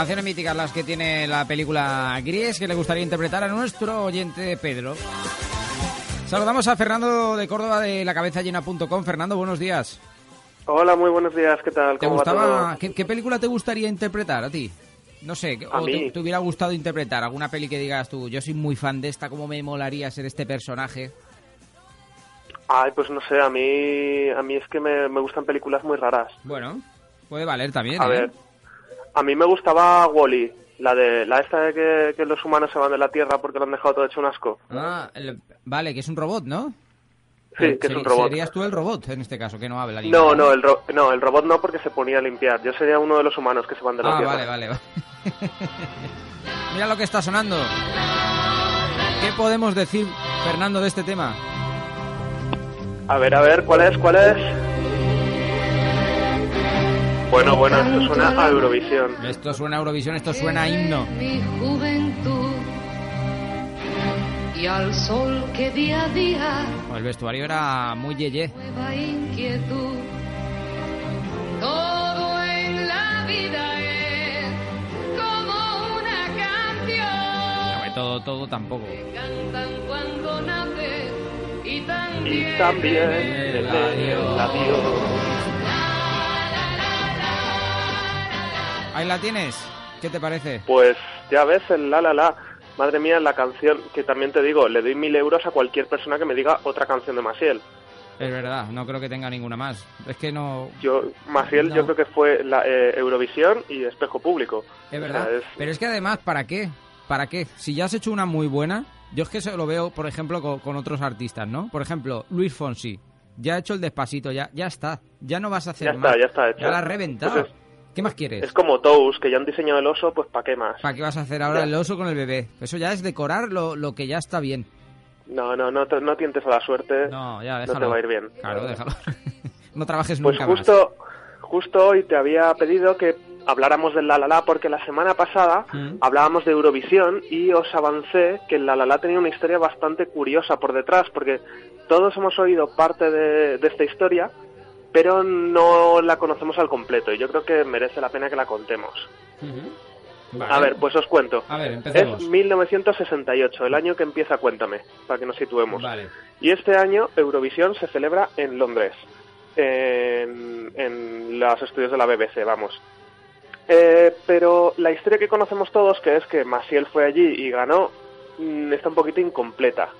Canciones 0.00 0.24
míticas 0.24 0.56
las 0.56 0.72
que 0.72 0.82
tiene 0.82 1.26
la 1.26 1.44
película 1.44 2.18
Gris 2.24 2.58
que 2.58 2.66
le 2.66 2.74
gustaría 2.74 3.02
interpretar 3.02 3.44
a 3.44 3.48
nuestro 3.48 4.04
oyente 4.04 4.56
Pedro. 4.56 4.94
Saludamos 6.24 6.66
a 6.68 6.74
Fernando 6.74 7.36
de 7.36 7.46
Córdoba 7.46 7.80
de 7.80 8.02
lacabezallena.com. 8.06 9.04
Fernando, 9.04 9.36
buenos 9.36 9.58
días. 9.58 10.00
Hola, 10.64 10.96
muy 10.96 11.10
buenos 11.10 11.36
días, 11.36 11.60
¿qué 11.62 11.70
tal? 11.70 11.98
¿Te 11.98 12.06
¿Cómo 12.06 12.16
va 12.16 12.22
gustaba, 12.22 12.42
todo? 12.70 12.78
¿qué, 12.78 12.94
qué 12.94 13.04
película 13.04 13.38
te 13.38 13.46
gustaría 13.46 13.90
interpretar 13.90 14.42
a 14.42 14.48
ti? 14.48 14.70
No 15.20 15.34
sé, 15.34 15.58
o 15.70 15.84
te, 15.84 16.10
te 16.10 16.18
hubiera 16.18 16.38
gustado 16.38 16.72
interpretar 16.72 17.22
alguna 17.22 17.50
peli 17.50 17.68
que 17.68 17.78
digas 17.78 18.08
tú, 18.08 18.26
yo 18.30 18.40
soy 18.40 18.54
muy 18.54 18.76
fan 18.76 19.02
de 19.02 19.08
esta, 19.08 19.28
¿cómo 19.28 19.46
me 19.46 19.62
molaría 19.62 20.10
ser 20.10 20.24
este 20.24 20.46
personaje? 20.46 21.10
Ay, 22.68 22.90
pues 22.94 23.10
no 23.10 23.20
sé, 23.28 23.38
a 23.38 23.50
mí, 23.50 24.30
a 24.30 24.42
mí 24.42 24.54
es 24.54 24.66
que 24.68 24.80
me, 24.80 25.10
me 25.10 25.20
gustan 25.20 25.44
películas 25.44 25.84
muy 25.84 25.98
raras. 25.98 26.32
Bueno, 26.44 26.80
puede 27.28 27.44
valer 27.44 27.70
también, 27.70 28.00
A 28.00 28.06
¿eh? 28.06 28.08
ver, 28.08 28.30
a 29.14 29.22
mí 29.22 29.34
me 29.36 29.44
gustaba 29.44 30.06
Wally, 30.08 30.52
la 30.78 30.94
de 30.94 31.26
la 31.26 31.40
esta 31.40 31.60
de 31.60 31.74
que, 31.74 32.14
que 32.16 32.24
los 32.26 32.44
humanos 32.44 32.70
se 32.72 32.78
van 32.78 32.90
de 32.92 32.98
la 32.98 33.08
Tierra 33.10 33.38
porque 33.38 33.58
lo 33.58 33.64
han 33.64 33.72
dejado 33.72 33.94
todo 33.94 34.04
hecho 34.06 34.20
un 34.20 34.26
asco. 34.26 34.58
Ah, 34.70 35.10
el- 35.14 35.40
vale, 35.64 35.92
que 35.94 36.00
es 36.00 36.08
un 36.08 36.16
robot, 36.16 36.44
¿no? 36.44 36.72
Sí, 37.58 37.76
que 37.78 37.88
es 37.88 37.94
un 37.94 38.04
robot. 38.04 38.28
Serías 38.28 38.50
tú 38.52 38.62
el 38.62 38.70
robot 38.72 39.08
en 39.08 39.20
este 39.20 39.38
caso, 39.38 39.58
que 39.58 39.68
no 39.68 39.80
habla 39.80 40.00
No, 40.02 40.34
no, 40.34 40.52
el 40.52 40.62
ro- 40.62 40.82
no, 40.94 41.12
el 41.12 41.20
robot 41.20 41.44
no 41.44 41.60
porque 41.60 41.78
se 41.80 41.90
ponía 41.90 42.18
a 42.18 42.22
limpiar. 42.22 42.62
Yo 42.62 42.72
sería 42.74 42.98
uno 42.98 43.16
de 43.18 43.24
los 43.24 43.36
humanos 43.36 43.66
que 43.66 43.74
se 43.74 43.82
van 43.82 43.96
de 43.96 44.02
la 44.04 44.14
Ah, 44.14 44.18
Tierra. 44.18 44.32
vale, 44.34 44.46
vale, 44.46 44.68
vale. 44.68 44.80
Mira 46.74 46.86
lo 46.86 46.96
que 46.96 47.02
está 47.02 47.20
sonando. 47.20 47.56
¿Qué 49.20 49.32
podemos 49.36 49.74
decir, 49.74 50.06
Fernando, 50.44 50.80
de 50.80 50.88
este 50.88 51.02
tema? 51.02 51.34
A 53.08 53.18
ver, 53.18 53.34
a 53.34 53.40
ver, 53.42 53.64
¿cuál 53.64 53.80
es? 53.82 53.98
¿Cuál 53.98 54.16
es? 54.16 54.69
Bueno, 57.30 57.56
bueno, 57.56 57.76
esto 57.78 58.14
suena 58.14 58.44
a 58.44 58.48
Eurovisión. 58.48 59.26
Esto 59.26 59.54
suena 59.54 59.76
a 59.76 59.78
Eurovisión, 59.78 60.16
esto 60.16 60.32
suena 60.34 60.62
a 60.62 60.68
himno. 60.68 61.06
mi 61.18 61.40
juventud 61.60 62.50
y 64.56 64.66
al 64.66 64.92
sol 64.92 65.44
que 65.56 65.70
día 65.70 66.04
a 66.04 66.08
día 66.08 66.66
El 66.94 67.02
vestuario 67.02 67.44
era 67.44 67.94
muy 67.94 68.14
yeye. 68.16 68.50
inquietud. 68.94 69.94
Todo 71.60 72.42
en 72.42 72.88
la 72.88 73.24
vida 73.26 73.80
es 73.80 74.52
como 75.16 75.96
una 75.98 76.26
canción. 76.36 77.94
Todo, 77.94 78.20
todo 78.22 78.46
tampoco. 78.48 78.84
Cantan 79.14 79.68
cuando 79.86 80.40
nace 80.42 81.10
y 81.64 81.80
también, 81.82 82.54
Y 82.54 82.58
también 82.58 83.10
el 83.10 83.68
adiós. 83.68 85.39
Ahí 88.94 89.06
la 89.06 89.18
tienes. 89.18 89.56
¿Qué 90.00 90.08
te 90.10 90.20
parece? 90.20 90.62
Pues 90.66 90.96
ya 91.30 91.44
ves 91.44 91.62
el 91.70 91.90
la 91.90 92.00
la 92.00 92.12
la. 92.14 92.34
Madre 92.78 92.98
mía, 92.98 93.20
la 93.20 93.34
canción, 93.34 93.78
que 93.92 94.02
también 94.04 94.32
te 94.32 94.40
digo, 94.42 94.66
le 94.68 94.80
doy 94.80 94.94
mil 94.94 95.14
euros 95.14 95.44
a 95.44 95.50
cualquier 95.50 95.86
persona 95.86 96.18
que 96.18 96.24
me 96.24 96.34
diga 96.34 96.60
otra 96.64 96.86
canción 96.86 97.14
de 97.14 97.20
Maciel. 97.20 97.60
Es 98.18 98.30
verdad, 98.30 98.68
no 98.68 98.86
creo 98.86 98.98
que 99.00 99.08
tenga 99.08 99.28
ninguna 99.28 99.56
más. 99.56 99.84
Es 100.06 100.16
que 100.16 100.32
no... 100.32 100.70
Yo, 100.80 101.02
Maciel, 101.28 101.68
No. 101.68 101.74
yo 101.76 101.84
creo 101.84 101.96
que 101.96 102.04
fue 102.06 102.42
la, 102.42 102.62
eh, 102.66 102.94
Eurovisión 102.96 103.64
y 103.68 103.84
Espejo 103.84 104.18
Público. 104.20 104.64
Es 104.90 105.00
verdad. 105.00 105.22
O 105.22 105.28
sea, 105.28 105.38
es- 105.38 105.44
Pero 105.58 105.70
es 105.70 105.78
que 105.78 105.86
además, 105.86 106.18
¿para 106.18 106.46
qué? 106.46 106.70
¿Para 107.06 107.26
qué? 107.26 107.46
Si 107.56 107.74
ya 107.74 107.84
has 107.86 107.92
hecho 107.94 108.12
una 108.12 108.24
muy 108.24 108.46
buena, 108.46 108.84
yo 109.12 109.24
es 109.24 109.28
que 109.28 109.38
eso 109.38 109.54
lo 109.58 109.66
veo, 109.66 109.90
por 109.90 110.06
ejemplo, 110.06 110.40
con, 110.40 110.60
con 110.60 110.76
otros 110.76 111.02
artistas, 111.02 111.46
¿no? 111.48 111.68
Por 111.70 111.82
ejemplo, 111.82 112.24
Luis 112.30 112.54
Fonsi. 112.54 112.98
Ya 113.36 113.54
ha 113.56 113.58
hecho 113.58 113.74
el 113.74 113.80
despacito, 113.80 114.32
ya, 114.32 114.48
ya 114.54 114.66
está. 114.68 115.00
Ya 115.20 115.38
no 115.40 115.50
vas 115.50 115.66
a 115.66 115.72
hacer 115.72 115.92
Ya 115.92 115.98
más. 115.98 116.10
está, 116.14 116.20
ya 116.20 116.26
está 116.26 116.50
hecho. 116.50 116.60
Ya 116.60 116.70
la 116.70 116.78
has 116.78 116.84
reventado. 116.84 117.46
¿Qué 117.94 118.02
más 118.02 118.14
quieres? 118.14 118.42
Es 118.44 118.52
como 118.52 118.80
Tous, 118.80 119.18
que 119.18 119.30
ya 119.30 119.36
han 119.36 119.44
diseñado 119.44 119.80
el 119.80 119.86
oso, 119.86 120.12
pues 120.14 120.28
¿para 120.28 120.44
qué 120.44 120.56
más? 120.56 120.80
¿Para 120.80 120.94
qué 120.94 121.02
vas 121.02 121.16
a 121.16 121.22
hacer 121.22 121.42
ahora 121.42 121.60
Ya. 121.60 121.64
el 121.66 121.74
oso 121.74 121.96
con 121.96 122.06
el 122.06 122.14
bebé? 122.14 122.48
Eso 122.60 122.76
ya 122.76 122.92
es 122.92 123.02
decorar 123.02 123.48
lo, 123.50 123.74
lo 123.76 123.94
que 123.94 124.06
ya 124.06 124.18
está 124.18 124.38
bien. 124.40 124.64
No, 125.26 125.56
no, 125.56 125.70
no, 125.70 125.86
te- 125.86 126.00
no 126.00 126.16
tientes 126.16 126.44
a 126.46 126.50
la 126.50 126.60
suerte. 126.60 127.08
No, 127.08 127.42
ya, 127.42 127.54
No 127.54 127.60
déjalo. 127.60 127.78
te 127.80 127.86
va 127.86 127.96
a 127.96 127.98
ir 127.98 128.06
bien. 128.06 128.28
Claro, 128.40 128.66
déjalo. 128.66 128.90
no 129.74 129.86
trabajes 129.86 130.20
Pues 130.20 130.38
nunca 130.38 130.46
justo, 130.50 130.94
justo 131.40 131.88
hoy 131.88 132.02
te 132.04 132.16
había 132.16 132.52
pedido 132.54 132.96
que 132.96 133.14
habláramos 133.46 133.94
del 133.94 134.06
La 134.06 134.18
La 134.18 134.28
La 134.28 134.44
porque 134.44 134.68
la 134.68 134.84
semana 134.84 135.14
pasada 135.14 135.66
Mm. 135.72 135.96
hablábamos 136.00 136.44
de 136.44 136.52
Eurovisión 136.52 137.22
y 137.30 137.52
os 137.52 137.72
avancé 137.74 138.40
que 138.48 138.56
el 138.56 138.66
La 138.66 138.76
La 138.76 138.86
La 138.86 138.98
tenía 138.98 139.18
una 139.18 139.28
historia 139.28 139.58
bastante 139.58 140.06
curiosa 140.06 140.56
por 140.58 140.72
detrás 140.72 141.08
porque 141.12 141.40
todos 141.88 142.16
hemos 142.16 142.38
oído 142.38 142.68
parte 142.76 143.10
de, 143.10 143.58
de 143.58 143.66
esta 143.68 143.84
historia 143.84 144.30
pero 144.92 145.22
no 145.22 146.00
la 146.02 146.18
conocemos 146.18 146.58
al 146.58 146.68
completo 146.68 147.12
y 147.12 147.18
yo 147.18 147.28
creo 147.28 147.44
que 147.44 147.64
merece 147.64 148.00
la 148.00 148.08
pena 148.08 148.28
que 148.28 148.36
la 148.36 148.46
contemos. 148.46 149.08
Vale. 150.32 150.54
A 150.54 150.60
ver, 150.60 150.76
pues 150.76 150.94
os 150.94 151.06
cuento. 151.06 151.44
A 151.48 151.56
ver, 151.56 151.72
empecemos. 151.72 152.22
Es 152.22 152.28
1968, 152.28 153.66
el 153.66 153.74
año 153.74 153.96
que 153.96 154.04
empieza 154.04 154.38
Cuéntame, 154.38 154.80
para 155.06 155.18
que 155.18 155.26
nos 155.26 155.36
situemos. 155.36 155.82
Vale. 155.82 156.08
Y 156.40 156.50
este 156.50 156.76
año 156.76 157.10
Eurovisión 157.16 157.74
se 157.74 157.88
celebra 157.88 158.28
en 158.36 158.58
Londres, 158.58 158.92
en, 159.56 160.72
en 160.76 161.40
los 161.40 161.62
estudios 161.62 161.90
de 161.90 161.98
la 161.98 162.06
BBC, 162.06 162.44
vamos. 162.44 162.80
Eh, 163.72 164.12
pero 164.26 164.74
la 164.78 164.90
historia 164.90 165.18
que 165.18 165.28
conocemos 165.28 165.70
todos, 165.70 166.00
que 166.00 166.16
es 166.16 166.26
que 166.26 166.44
Maciel 166.44 166.86
fue 166.86 167.04
allí 167.04 167.22
y 167.22 167.50
ganó, 167.50 167.92
mm, 168.38 168.72
está 168.72 168.88
un 168.88 168.96
poquito 168.96 169.20
incompleta. 169.20 169.90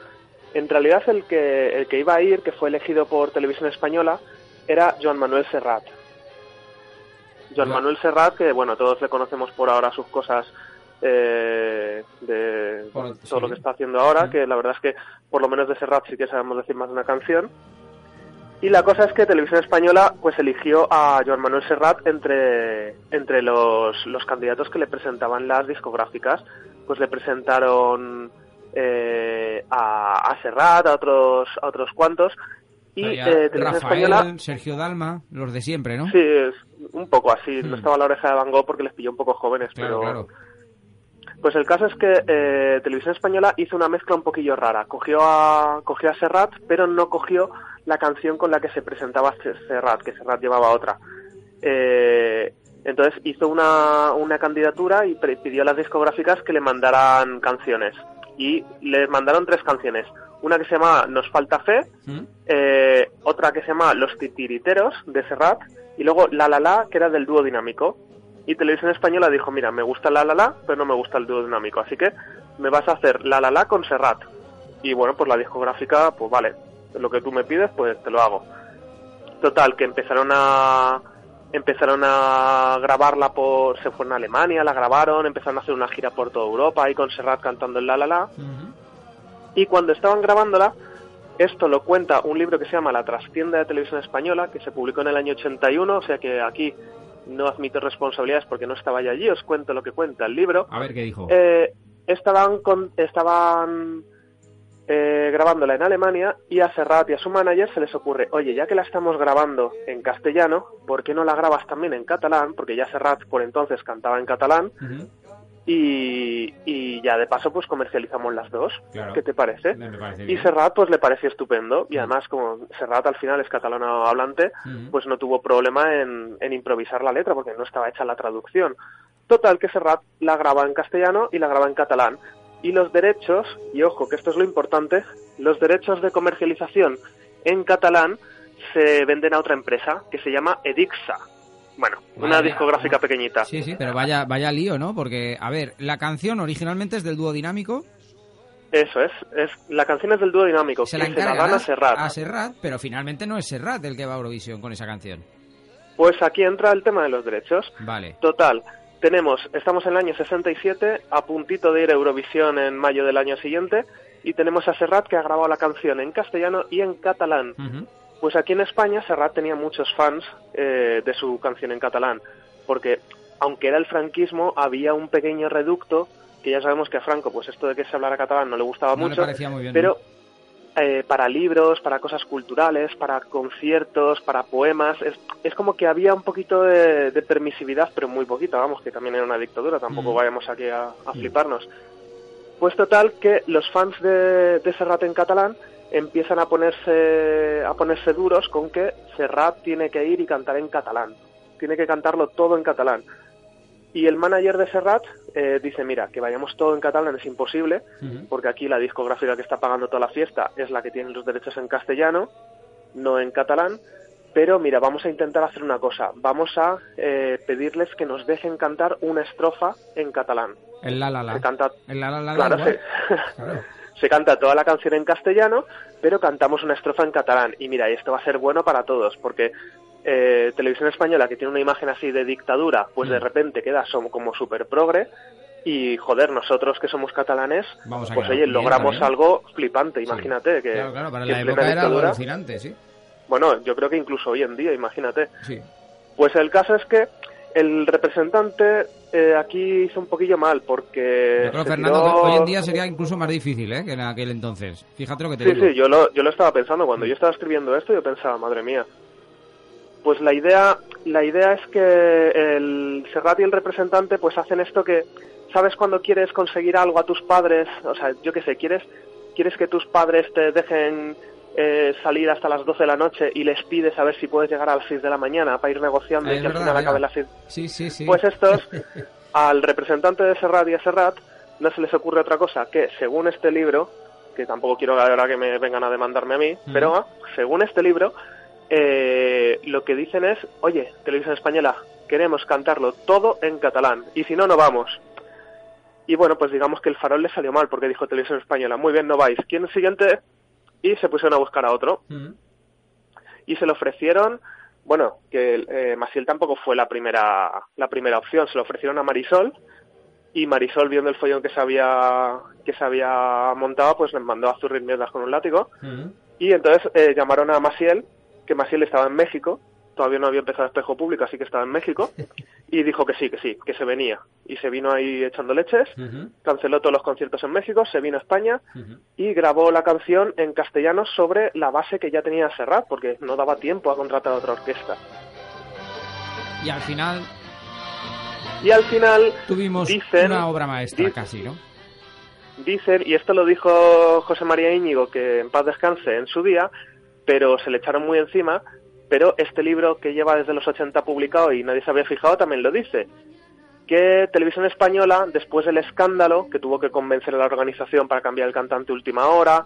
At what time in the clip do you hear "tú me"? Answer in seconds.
77.21-77.45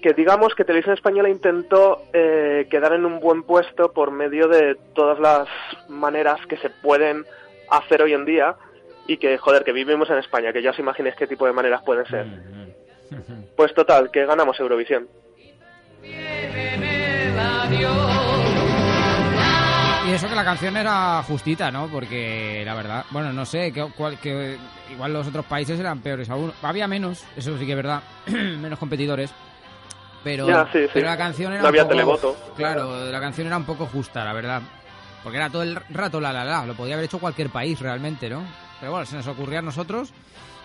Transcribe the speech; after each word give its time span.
que 0.00 0.14
digamos 0.14 0.54
que 0.54 0.64
Televisión 0.64 0.94
Española 0.94 1.28
intentó 1.28 2.04
eh, 2.14 2.66
quedar 2.70 2.94
en 2.94 3.04
un 3.04 3.20
buen 3.20 3.42
puesto 3.42 3.92
por 3.92 4.10
medio 4.10 4.48
de 4.48 4.76
todas 4.94 5.20
las 5.20 5.46
maneras 5.90 6.40
que 6.46 6.56
se 6.56 6.70
pueden 6.70 7.26
hacer 7.70 8.00
hoy 8.00 8.14
en 8.14 8.24
día 8.24 8.56
y 9.06 9.18
que, 9.18 9.36
joder, 9.36 9.62
que 9.62 9.72
vivimos 9.72 10.08
en 10.08 10.16
España, 10.16 10.54
que 10.54 10.62
ya 10.62 10.70
os 10.70 10.78
imaginéis 10.78 11.16
qué 11.16 11.26
tipo 11.26 11.44
de 11.44 11.52
maneras 11.52 11.82
pueden 11.82 12.06
ser. 12.06 12.26
Pues 13.56 13.74
total, 13.74 14.10
que 14.10 14.24
ganamos 14.24 14.58
Eurovisión. 14.58 15.06
Y 20.06 20.10
eso 20.14 20.28
que 20.28 20.34
la 20.34 20.44
canción 20.44 20.76
era 20.76 21.22
justita, 21.22 21.70
¿no? 21.70 21.86
Porque 21.86 22.62
la 22.66 22.74
verdad, 22.74 23.04
bueno, 23.10 23.32
no 23.32 23.46
sé, 23.46 23.72
que, 23.72 23.84
cuál- 23.96 24.18
que 24.18 24.58
igual 24.90 25.12
los 25.12 25.26
otros 25.28 25.44
países 25.46 25.78
eran 25.78 26.00
peores 26.00 26.28
aún. 26.28 26.52
Había 26.62 26.86
menos, 26.88 27.24
eso 27.36 27.56
sí 27.56 27.64
que 27.64 27.72
es 27.72 27.76
verdad, 27.76 28.02
menos 28.26 28.78
competidores. 28.78 29.32
Pero, 30.24 30.46
Ya, 30.48 30.64
sí, 30.72 30.80
sí. 30.84 30.90
pero 30.92 31.06
la 31.06 31.16
canción 31.16 31.52
era 31.52 31.62
No 31.62 31.68
había 31.68 31.82
un 31.82 31.88
poco, 31.88 31.96
televoto. 31.96 32.36
Claro, 32.56 33.10
la 33.10 33.20
canción 33.20 33.46
era 33.46 33.56
un 33.56 33.64
poco 33.64 33.86
justa, 33.86 34.24
la 34.24 34.32
verdad. 34.32 34.60
Porque 35.22 35.38
era 35.38 35.50
todo 35.50 35.62
el 35.62 35.76
rato 35.90 36.20
la 36.20 36.32
la 36.32 36.44
la, 36.44 36.66
lo 36.66 36.74
podía 36.74 36.94
haber 36.94 37.06
hecho 37.06 37.18
cualquier 37.18 37.48
país 37.50 37.78
realmente, 37.80 38.28
¿no? 38.28 38.42
Pero 38.80 38.92
bueno, 38.92 39.06
se 39.06 39.16
nos 39.16 39.26
ocurría 39.28 39.60
a 39.60 39.62
nosotros. 39.62 40.12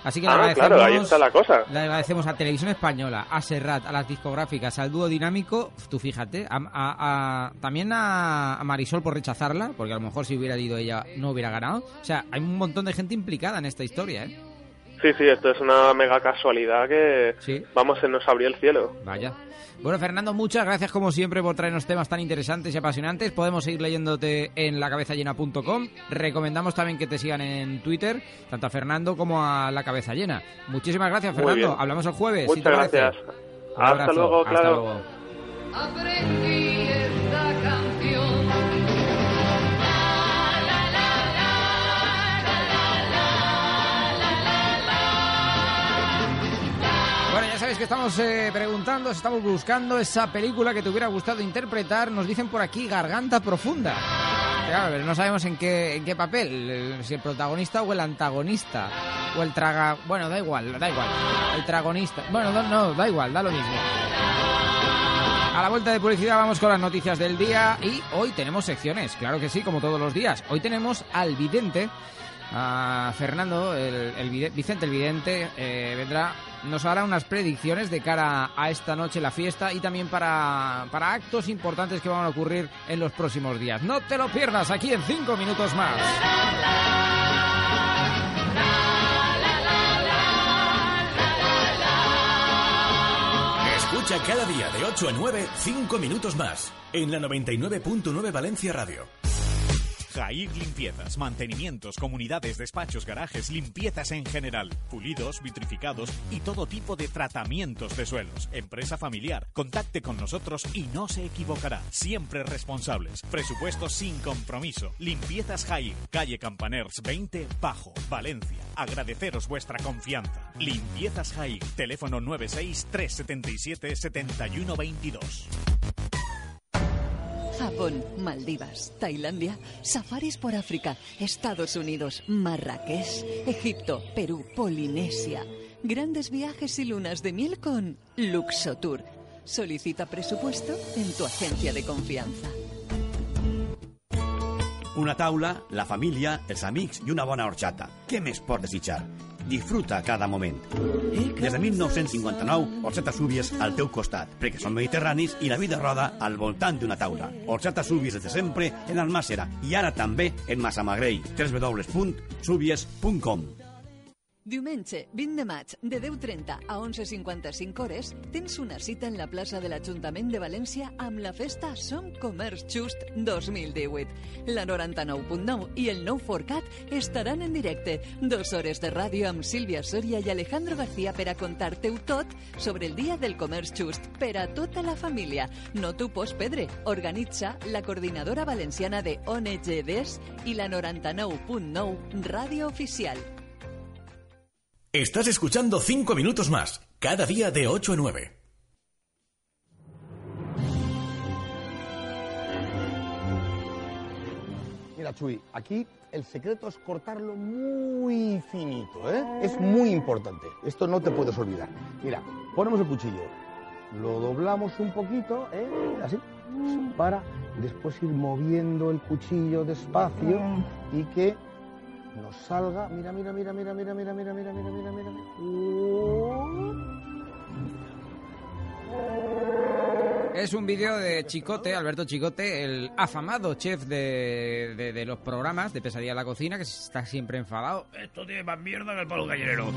Así 0.04 0.22
que 0.22 0.28
le 0.28 0.32
Ah, 0.32 0.36
agradecemos, 0.36 0.68
claro, 0.70 0.84
ahí 0.84 0.96
está 0.96 1.18
la 1.18 1.32
cosa. 1.32 1.64
le 1.72 1.80
agradecemos 1.80 2.28
a 2.28 2.34
Televisión 2.36 2.70
Española, 2.70 3.28
a 3.30 3.42
Serrat, 3.42 3.86
a 3.86 3.92
las 3.92 4.08
discográficas, 4.08 4.80
al 4.80 4.92
dúo 4.92 5.08
dinámico, 5.08 5.72
tú 5.90 6.00
fíjate, 6.00 6.46
a, 6.50 6.56
a- 6.58 7.48
a- 7.48 7.52
también 7.60 7.92
a, 7.92 8.56
a 8.56 8.64
Marisol 8.64 9.02
por 9.02 9.14
rechazarla, 9.16 9.72
porque 9.76 9.92
a 9.94 9.96
lo 9.96 10.02
mejor 10.02 10.26
si 10.26 10.38
hubiera 10.38 10.58
ido 10.58 10.78
ella 10.78 11.04
no 11.18 11.32
hubiera 11.32 11.50
ganado. 11.50 11.80
O 12.02 12.06
sea, 12.06 12.26
hay 12.32 12.40
un 12.40 12.58
montón 12.58 12.86
de 12.86 12.94
gente 12.94 13.14
implicada 13.14 13.58
en 13.58 13.66
esta 13.66 13.84
historia, 13.84 14.24
¿eh? 14.26 14.40
Sí, 15.02 15.14
sí, 15.18 15.28
esto 15.28 15.52
es 15.52 15.60
una 15.62 15.94
mega 15.94 16.20
casualidad 16.20 16.88
que, 16.88 17.36
vamos, 17.74 18.00
se 18.00 18.08
nos 18.08 18.28
abrió 18.28 18.48
el 18.48 18.56
cielo. 18.56 18.94
Vaya. 19.06 19.34
Bueno, 19.80 20.00
Fernando, 20.00 20.34
muchas 20.34 20.66
gracias 20.66 20.92
como 20.92 21.12
siempre 21.12 21.42
por 21.44 21.56
traernos 21.56 21.86
temas 21.86 22.10
tan 22.10 22.20
interesantes 22.20 22.74
y 22.74 22.78
apasionantes. 22.80 23.32
Podemos 23.32 23.64
seguir 23.64 23.80
leyéndote 23.80 24.52
en 24.56 24.80
lacabezallena.com. 24.80 25.88
Recomendamos 26.10 26.74
también 26.74 26.98
que 26.98 27.06
te 27.06 27.20
sigan 27.20 27.42
en 27.42 27.84
Twitter, 27.84 28.20
tanto 28.50 28.66
a 28.66 28.70
Fernando 28.72 29.16
como 29.16 29.46
a 29.46 29.70
La 29.70 29.84
Cabeza 29.84 30.16
Llena. 30.16 30.42
Muchísimas 30.70 31.10
gracias, 31.12 31.34
Muy 31.36 31.44
Fernando. 31.44 31.68
bien. 31.68 31.80
Hablamos 31.80 32.06
el 32.08 32.14
jueves. 32.14 32.44
si 32.52 32.60
Muchas 32.60 32.64
te 32.64 32.98
gracias. 32.98 33.16
Hasta 33.78 34.14
luego, 34.14 34.48
Hasta 34.48 34.64
luego. 34.64 35.02
Sabéis 47.68 47.80
que 47.80 47.84
estamos 47.84 48.20
eh, 48.20 48.50
preguntando, 48.54 49.12
estamos 49.12 49.44
buscando 49.44 50.00
esa 50.00 50.32
película 50.32 50.74
que 50.74 50.82
te 50.82 50.88
hubiera 50.88 51.08
gustado 51.08 51.42
interpretar. 51.42 52.10
Nos 52.10 52.26
dicen 52.26 52.48
por 52.48 52.62
aquí 52.62 52.88
Garganta 52.88 53.42
Profunda. 53.42 53.94
Claro, 54.70 54.92
pero 54.94 55.04
no 55.04 55.14
sabemos 55.14 55.44
en 55.44 55.58
qué, 55.58 55.98
en 55.98 56.06
qué 56.06 56.16
papel, 56.16 56.70
eh, 56.72 57.00
si 57.04 57.16
el 57.16 57.20
protagonista 57.20 57.82
o 57.82 57.92
el 57.92 58.00
antagonista. 58.00 58.88
O 59.38 59.44
el 59.44 59.54
traga... 59.54 59.98
Bueno, 60.08 60.30
da 60.30 60.38
igual, 60.38 60.80
da 60.80 60.90
igual. 60.90 61.10
El 61.58 61.66
tragonista. 61.66 62.24
Bueno, 62.32 62.54
no, 62.54 62.64
no, 62.64 62.94
da 62.94 63.06
igual, 63.06 63.34
da 63.34 63.44
lo 63.44 63.52
mismo. 63.52 63.76
A 65.54 65.62
la 65.62 65.68
vuelta 65.68 65.92
de 65.92 66.00
publicidad 66.00 66.38
vamos 66.38 66.62
con 66.62 66.70
las 66.70 66.80
noticias 66.80 67.20
del 67.20 67.38
día 67.38 67.78
y 67.82 68.02
hoy 68.14 68.32
tenemos 68.32 68.64
secciones, 68.64 69.14
claro 69.18 69.42
que 69.42 69.50
sí, 69.50 69.60
como 69.60 69.82
todos 69.82 70.00
los 70.00 70.14
días. 70.14 70.42
Hoy 70.48 70.62
tenemos 70.62 71.04
al 71.12 71.36
vidente, 71.36 71.90
a 72.52 73.14
Fernando, 73.18 73.76
el, 73.76 74.52
Vicente 74.52 74.86
el 74.86 74.92
vidente, 74.92 75.50
eh, 75.58 75.96
vendrá, 75.98 76.34
nos 76.64 76.86
hará 76.86 77.04
unas 77.04 77.24
predicciones 77.24 77.90
de 77.90 78.02
cara 78.02 78.52
a 78.56 78.70
esta 78.70 78.96
noche 78.96 79.22
la 79.22 79.32
fiesta 79.32 79.74
y 79.74 79.80
también 79.80 80.08
para, 80.08 80.88
para 80.92 81.14
actos 81.14 81.50
importantes 81.50 82.02
que 82.02 82.10
van 82.10 82.26
a 82.26 82.30
ocurrir 82.30 82.70
en 82.88 83.00
los 83.00 83.12
próximos 83.12 83.60
días. 83.60 83.82
No 83.82 84.02
te 84.02 84.18
lo 84.18 84.28
pierdas 84.30 84.72
aquí 84.72 84.94
en 84.94 85.02
cinco 85.04 85.36
minutos 85.36 85.74
más. 85.76 85.96
Escucha 93.78 94.24
cada 94.26 94.46
día 94.46 94.70
de 94.70 94.84
8 94.86 95.10
a 95.10 95.12
9, 95.12 95.48
5 95.56 95.98
minutos 95.98 96.36
más. 96.36 96.72
En 96.94 97.12
la 97.12 97.20
99.9 97.20 98.32
Valencia 98.32 98.74
Radio. 98.74 99.27
Jair 100.18 100.50
Limpiezas, 100.58 101.20
mantenimientos, 101.20 101.98
comunidades, 101.98 102.58
despachos, 102.58 103.06
garajes, 103.06 103.52
limpiezas 103.52 104.12
en 104.12 104.26
general, 104.26 104.70
pulidos, 104.90 105.44
vitrificados 105.44 106.10
y 106.32 106.40
todo 106.40 106.66
tipo 106.66 106.96
de 106.96 107.08
tratamientos 107.08 107.96
de 107.96 108.08
suelos. 108.08 108.50
Empresa 108.52 108.98
familiar. 108.98 109.48
Contacte 109.54 110.02
con 110.02 110.18
nosotros 110.18 110.66
y 110.74 110.88
no 110.88 111.08
se 111.08 111.26
equivocará. 111.26 111.84
Siempre 111.92 112.42
responsables. 112.42 113.22
Presupuestos 113.30 113.94
sin 113.94 114.18
compromiso. 114.22 114.92
Limpiezas 114.98 115.66
Jair, 115.66 115.94
calle 116.10 116.40
Campaners 116.40 117.00
20, 117.04 117.48
Bajo, 117.62 117.94
Valencia. 118.10 118.58
Agradeceros 118.76 119.48
vuestra 119.48 119.78
confianza. 119.78 120.52
Limpiezas 120.58 121.32
Jair, 121.34 121.64
teléfono 121.76 122.20
96 122.20 122.88
377 122.90 123.96
7122. 123.96 125.48
Japón, 127.58 128.04
Maldivas, 128.18 128.94
Tailandia, 129.00 129.58
safaris 129.82 130.38
por 130.38 130.56
África, 130.56 130.98
Estados 131.20 131.76
Unidos, 131.76 132.24
Marrakech, 132.28 133.26
Egipto, 133.48 134.04
Perú, 134.16 134.46
Polinesia. 134.56 135.44
Grandes 135.84 136.30
viajes 136.30 136.78
y 136.80 136.86
lunas 136.86 137.24
de 137.24 137.34
miel 137.34 137.60
con 137.60 137.98
Luxotour. 138.16 139.04
Solicita 139.44 140.06
presupuesto 140.06 140.78
en 140.96 141.12
tu 141.14 141.26
agencia 141.26 141.74
de 141.74 141.84
confianza. 141.84 142.50
Una 144.98 145.16
taula, 145.16 145.64
la 145.70 145.86
família, 145.86 146.42
els 146.50 146.64
amics 146.64 147.04
i 147.06 147.12
una 147.14 147.24
bona 147.24 147.46
horxata. 147.46 147.86
Què 148.10 148.18
més 148.18 148.42
pots 148.42 148.66
desitjar? 148.66 149.04
Disfruta 149.48 150.02
cada 150.04 150.28
moment. 150.28 150.58
Des 151.38 151.54
de 151.54 151.60
1959, 151.60 152.68
Orxata 152.84 153.12
Súbies 153.12 153.54
al 153.62 153.76
teu 153.76 153.88
costat, 153.94 154.28
perquè 154.42 154.60
són 154.62 154.74
mediterranis 154.76 155.36
i 155.42 155.50
la 155.52 155.58
vida 155.62 155.80
roda 155.80 156.14
al 156.20 156.38
voltant 156.38 156.80
d'una 156.82 156.98
taula. 157.00 157.32
Orxata 157.48 157.84
Súbies 157.84 158.14
des 158.18 158.24
de 158.24 158.30
sempre 158.34 158.72
en 158.88 159.00
Almàssera 159.04 159.48
i 159.64 159.76
ara 159.76 159.92
també 159.96 160.34
en 160.48 160.62
Massamagrell. 160.62 161.22
www.súbies.com 161.38 163.67
Diumenge 164.48 165.10
20 165.12 165.36
de 165.36 165.44
maig 165.44 165.74
de 165.82 165.98
10.30 166.00 166.54
a 166.70 166.76
11.55 166.80 167.82
hores 167.84 168.14
tens 168.32 168.54
una 168.64 168.80
cita 168.80 169.10
en 169.12 169.18
la 169.20 169.28
plaça 169.28 169.60
de 169.60 169.68
l'Ajuntament 169.68 170.30
de 170.32 170.40
València 170.40 170.88
amb 171.04 171.20
la 171.20 171.34
festa 171.36 171.74
Som 171.76 172.14
Comerç 172.22 172.64
Just 172.72 173.04
2018. 173.18 174.08
La 174.56 174.64
99.9 174.64 175.68
i 175.76 175.90
el 175.92 176.00
nou 176.08 176.16
Forcat 176.24 176.64
estaran 176.96 177.44
en 177.44 177.52
directe. 177.60 178.00
Dos 178.22 178.54
hores 178.56 178.80
de 178.80 178.94
ràdio 178.96 179.28
amb 179.28 179.44
Sílvia 179.44 179.84
Soria 179.84 180.24
i 180.24 180.32
Alejandro 180.32 180.80
García 180.80 181.12
per 181.12 181.28
a 181.28 181.36
contar-te-ho 181.36 182.00
tot 182.08 182.32
sobre 182.56 182.88
el 182.88 182.96
Dia 182.96 183.18
del 183.20 183.36
Comerç 183.36 183.76
Just 183.76 184.08
per 184.16 184.38
a 184.40 184.48
tota 184.48 184.80
la 184.80 184.96
família. 184.96 185.50
No 185.76 185.92
t'ho 185.92 186.08
pots 186.08 186.32
perdre. 186.40 186.70
Organitza 186.86 187.58
la 187.68 187.84
Coordinadora 187.84 188.48
Valenciana 188.48 189.04
de 189.04 189.20
ONGDs 189.28 190.22
i 190.46 190.56
la 190.56 190.72
99.9 190.72 192.24
Ràdio 192.32 192.72
Oficial. 192.72 193.20
Estás 195.00 195.28
escuchando 195.28 195.80
5 195.80 196.16
minutos 196.16 196.50
más, 196.50 196.82
cada 196.98 197.28
día 197.28 197.52
de 197.52 197.68
8 197.68 197.94
a 197.94 197.96
9. 197.98 198.32
Mira, 204.98 205.14
Chuy, 205.14 205.40
aquí 205.54 205.86
el 206.12 206.24
secreto 206.24 206.68
es 206.68 206.80
cortarlo 206.80 207.36
muy 207.36 208.42
finito, 208.52 209.14
¿eh? 209.14 209.24
Es 209.44 209.60
muy 209.60 209.92
importante. 209.92 210.48
Esto 210.66 210.88
no 210.88 211.00
te 211.00 211.12
puedes 211.12 211.38
olvidar. 211.38 211.70
Mira, 212.02 212.24
ponemos 212.56 212.80
el 212.80 212.88
cuchillo, 212.88 213.22
lo 214.02 214.20
doblamos 214.20 214.80
un 214.80 214.92
poquito, 214.94 215.48
¿eh? 215.54 215.68
Así, 216.04 216.18
para 216.98 217.22
después 217.62 218.02
ir 218.02 218.10
moviendo 218.10 218.90
el 218.90 219.00
cuchillo 219.02 219.64
despacio 219.64 220.42
y 220.92 221.04
que 221.14 221.36
nos 222.22 222.36
salga. 222.36 222.88
Mira, 222.90 223.12
mira, 223.12 223.32
mira, 223.34 223.54
mira, 223.54 223.74
mira, 223.74 223.94
mira, 223.94 224.14
mira, 224.14 224.34
mira, 224.34 224.54
mira, 224.54 224.92
mira, 224.92 224.92
mira. 225.12 225.22
Es 230.36 230.54
un 230.54 230.68
vídeo 230.68 230.98
de 230.98 231.26
Chicote, 231.26 231.74
Alberto 231.76 232.06
Chicote, 232.06 232.64
el 232.64 232.92
afamado 232.96 233.56
chef 233.56 233.86
de, 233.86 234.76
de- 234.78 234.94
de 234.94 235.06
los 235.06 235.18
programas 235.20 235.74
de 235.74 235.82
Pesadilla 235.82 236.12
en 236.12 236.16
la 236.18 236.24
Cocina, 236.26 236.58
que 236.58 236.64
está 236.64 237.04
siempre 237.06 237.40
enfadado. 237.40 237.88
Esto 238.00 238.24
tiene 238.26 238.44
más 238.44 238.60
mierda 238.60 238.94
que 238.94 239.02
el 239.02 239.08
palo 239.08 239.26
gallinero. 239.26 239.72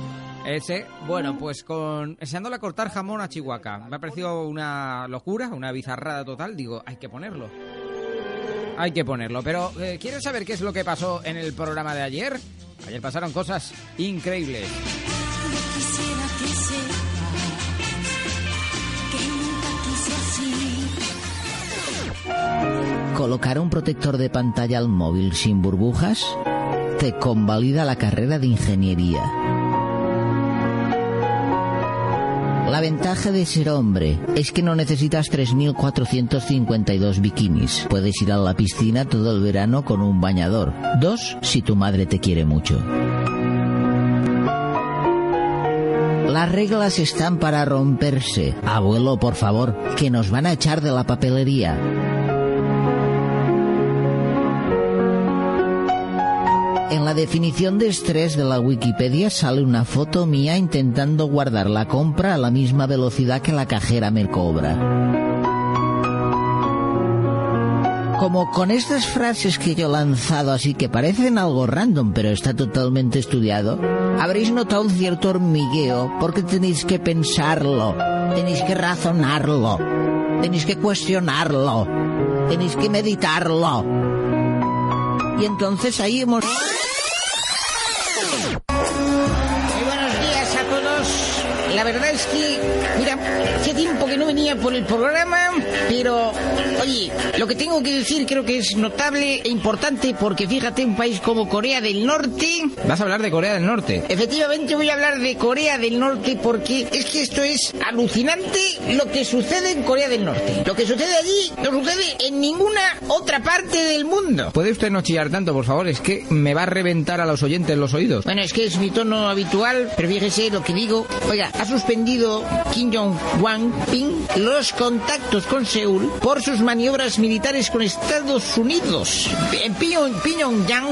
Ese, 0.47 0.85
bueno, 1.07 1.39
pues 1.39 1.65
con 1.65 2.17
enseñándole 2.21 2.57
a 2.57 2.59
cortar 2.59 2.91
jamón 2.91 3.23
a 3.23 3.29
Chihuahua. 3.29 3.87
Me 3.89 3.97
ha 3.97 3.99
parecido 3.99 4.47
una 4.47 5.09
locura, 5.09 5.49
una 5.49 5.73
bizarrada 5.73 6.27
total. 6.27 6.55
Digo, 6.57 6.83
hay 6.85 6.97
que 6.97 7.09
ponerlo. 7.09 7.49
Hay 8.81 8.93
que 8.93 9.05
ponerlo. 9.05 9.43
Pero, 9.43 9.73
eh, 9.79 9.99
¿quieres 10.01 10.23
saber 10.23 10.47
qué 10.47 10.55
es 10.55 10.63
lo 10.63 10.73
que 10.73 10.87
pasó 10.87 11.21
en 11.23 11.37
el 11.37 11.53
programa 11.53 11.95
de 11.95 12.01
ayer? 12.01 12.41
Ayer 12.87 13.03
pasaron 13.03 13.31
cosas 13.31 13.75
increíbles. 13.99 14.67
Colocar 23.15 23.59
un 23.59 23.69
protector 23.69 24.17
de 24.17 24.31
pantalla 24.31 24.79
al 24.79 24.89
móvil 24.89 25.35
sin 25.35 25.61
burbujas 25.61 26.25
te 26.99 27.13
convalida 27.19 27.85
la 27.85 27.97
carrera 27.97 28.39
de 28.39 28.47
ingeniería. 28.47 29.40
La 32.71 32.81
ventaja 32.81 33.33
de 33.33 33.45
ser 33.47 33.69
hombre 33.69 34.17
es 34.37 34.53
que 34.53 34.63
no 34.63 34.77
necesitas 34.77 35.29
3.452 35.29 37.21
bikinis. 37.21 37.85
Puedes 37.91 38.23
ir 38.23 38.31
a 38.31 38.37
la 38.37 38.55
piscina 38.55 39.05
todo 39.05 39.37
el 39.37 39.43
verano 39.43 39.85
con 39.85 40.01
un 40.01 40.21
bañador. 40.21 40.73
Dos, 41.01 41.37
si 41.43 41.63
tu 41.63 41.75
madre 41.75 42.07
te 42.07 42.21
quiere 42.21 42.45
mucho. 42.45 42.81
Las 46.29 46.53
reglas 46.53 47.01
están 47.01 47.39
para 47.41 47.65
romperse. 47.65 48.55
Abuelo, 48.65 49.19
por 49.19 49.35
favor, 49.35 49.77
que 49.97 50.09
nos 50.09 50.31
van 50.31 50.47
a 50.47 50.53
echar 50.53 50.81
de 50.81 50.93
la 50.93 51.03
papelería. 51.03 51.77
En 56.91 57.05
la 57.05 57.15
definición 57.15 57.79
de 57.79 57.87
estrés 57.87 58.37
de 58.37 58.43
la 58.43 58.59
Wikipedia 58.59 59.31
sale 59.31 59.63
una 59.63 59.85
foto 59.85 60.27
mía 60.27 60.57
intentando 60.57 61.27
guardar 61.27 61.71
la 61.71 61.87
compra 61.87 62.35
a 62.35 62.39
la 62.39 62.51
misma 62.51 62.89
velocidad 62.89 63.41
que 63.43 63.53
la 63.53 63.67
cajera 63.67 64.11
me 64.11 64.29
cobra. 64.29 64.77
Como 68.19 68.51
con 68.51 68.73
estas 68.73 69.07
frases 69.07 69.57
que 69.57 69.77
yo 69.77 69.87
he 69.87 69.91
lanzado 69.91 70.51
así 70.51 70.75
que 70.75 70.89
parecen 70.89 71.39
algo 71.39 71.65
random 71.69 72.13
pero 72.13 72.31
está 72.31 72.55
totalmente 72.55 73.21
estudiado, 73.21 73.79
habréis 74.19 74.51
notado 74.51 74.83
un 74.83 74.91
cierto 74.91 75.31
hormigueo 75.31 76.13
porque 76.19 76.43
tenéis 76.43 76.85
que 76.85 76.99
pensarlo, 76.99 77.95
tenéis 78.35 78.63
que 78.63 78.75
razonarlo, 78.75 79.79
tenéis 80.43 80.67
que 80.67 80.77
cuestionarlo, 80.77 81.87
tenéis 82.49 82.75
que 82.75 82.91
meditarlo. 82.91 84.10
Y 85.41 85.47
entonces 85.47 85.99
ahí 86.01 86.21
hemos... 86.21 86.45
Muy 86.45 86.55
buenos 89.85 90.21
días 90.21 90.57
a 90.57 90.65
todos. 90.65 91.09
La 91.75 91.83
verdad 91.85 92.11
es 92.11 92.27
que, 92.27 92.61
mira, 92.99 93.17
hace 93.59 93.73
tiempo 93.73 94.05
que 94.05 94.19
no 94.19 94.27
venía 94.27 94.55
por 94.57 94.75
el 94.75 94.85
programa, 94.85 95.39
pero, 95.89 96.33
oye, 96.81 97.11
lo 97.39 97.47
que 97.47 97.55
tengo 97.55 97.83
que 97.83 97.93
decir 97.93 98.27
creo 98.27 98.45
que 98.45 98.59
es 98.59 98.77
notable 98.77 99.41
e 99.45 99.49
importante 99.49 100.15
porque 100.19 100.47
fíjate, 100.47 100.85
un 100.85 100.97
país 100.97 101.21
como 101.21 101.49
Corea 101.49 101.81
del 101.81 102.07
Norte... 102.07 102.47
¿Vas 102.87 103.01
a 103.01 103.05
hablar 103.05 103.23
de 103.23 103.31
Corea 103.31 103.55
del 103.55 103.67
Norte? 103.67 104.05
Efectivamente 104.09 104.75
voy 104.75 104.91
a 104.91 104.95
hablar 104.95 105.19
de 105.19 105.37
Corea 105.37 105.79
del 105.79 105.99
Norte 105.99 106.39
porque 106.43 106.89
es 106.93 107.07
que 107.07 107.23
esto 107.23 107.43
es 107.43 107.73
alucinante 107.87 108.61
lo 108.93 109.11
que 109.11 109.25
sucede 109.25 109.73
en 109.73 109.83
Corea 109.83 110.09
del 110.09 110.25
Norte. 110.25 110.63
Lo 110.67 110.75
que 110.75 110.87
sucede 110.87 111.15
allí 111.17 111.53
no 111.63 111.71
sucede 111.71 112.17
en 112.27 112.41
ninguna 112.41 112.81
otra 113.09 113.43
parte 113.43 113.79
del 113.79 114.05
mundo. 114.05 114.51
¿Puede 114.53 114.73
usted 114.73 114.91
no 114.91 115.03
chillar 115.03 115.31
tanto, 115.31 115.53
por 115.53 115.65
favor? 115.65 115.89
Es 115.89 116.01
que 116.01 116.25
me 116.31 116.55
va 116.55 116.63
a 116.63 116.67
reventar 116.67 117.21
a 117.21 117.27
los 117.27 117.43
oyentes 117.43 117.77
los 117.77 117.95
oídos. 117.95 118.25
Bueno, 118.25 118.43
es 118.43 118.53
que 118.53 118.65
es 118.65 118.79
mi 118.79 118.91
tono 118.91 119.29
habitual, 119.29 119.91
pero 119.97 120.09
fíjese 120.09 120.51
lo 120.51 120.63
que 120.63 120.73
digo. 120.73 121.07
Oiga, 121.29 121.51
ha 121.59 121.65
suspendido 121.65 122.45
Kim 122.73 122.93
Jong-un 122.93 123.73
Ping 123.91 124.27
los 124.37 124.73
contactos 124.73 125.47
con 125.47 125.67
Seúl 125.67 126.11
por 126.21 126.43
sus 126.43 126.61
maniobras 126.71 127.19
militares 127.19 127.69
con 127.69 127.83
Estados 127.83 128.57
Unidos. 128.57 129.29
En 129.65 129.75
Pyong- 129.75 130.23
Pyongyang, 130.23 130.87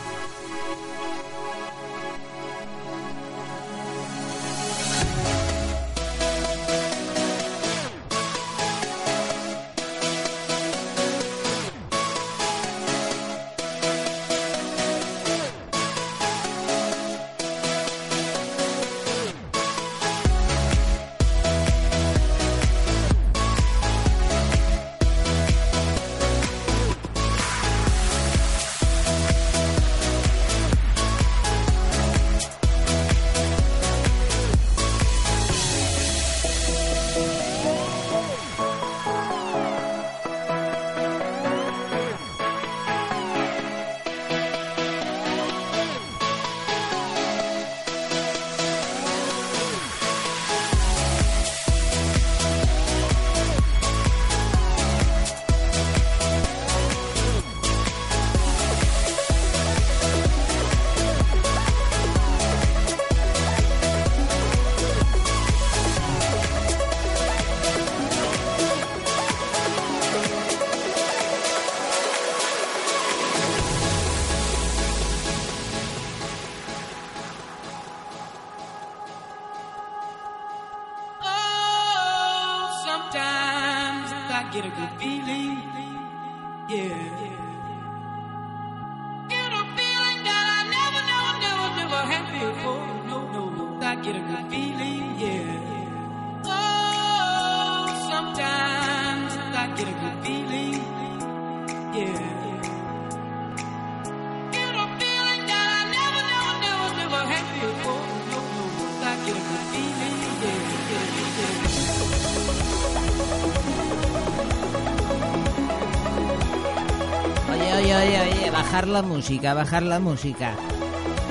Bajar 118.82 118.88
la 118.88 119.02
música, 119.08 119.54
bajar 119.54 119.82
la 119.84 120.00
música. 120.00 120.56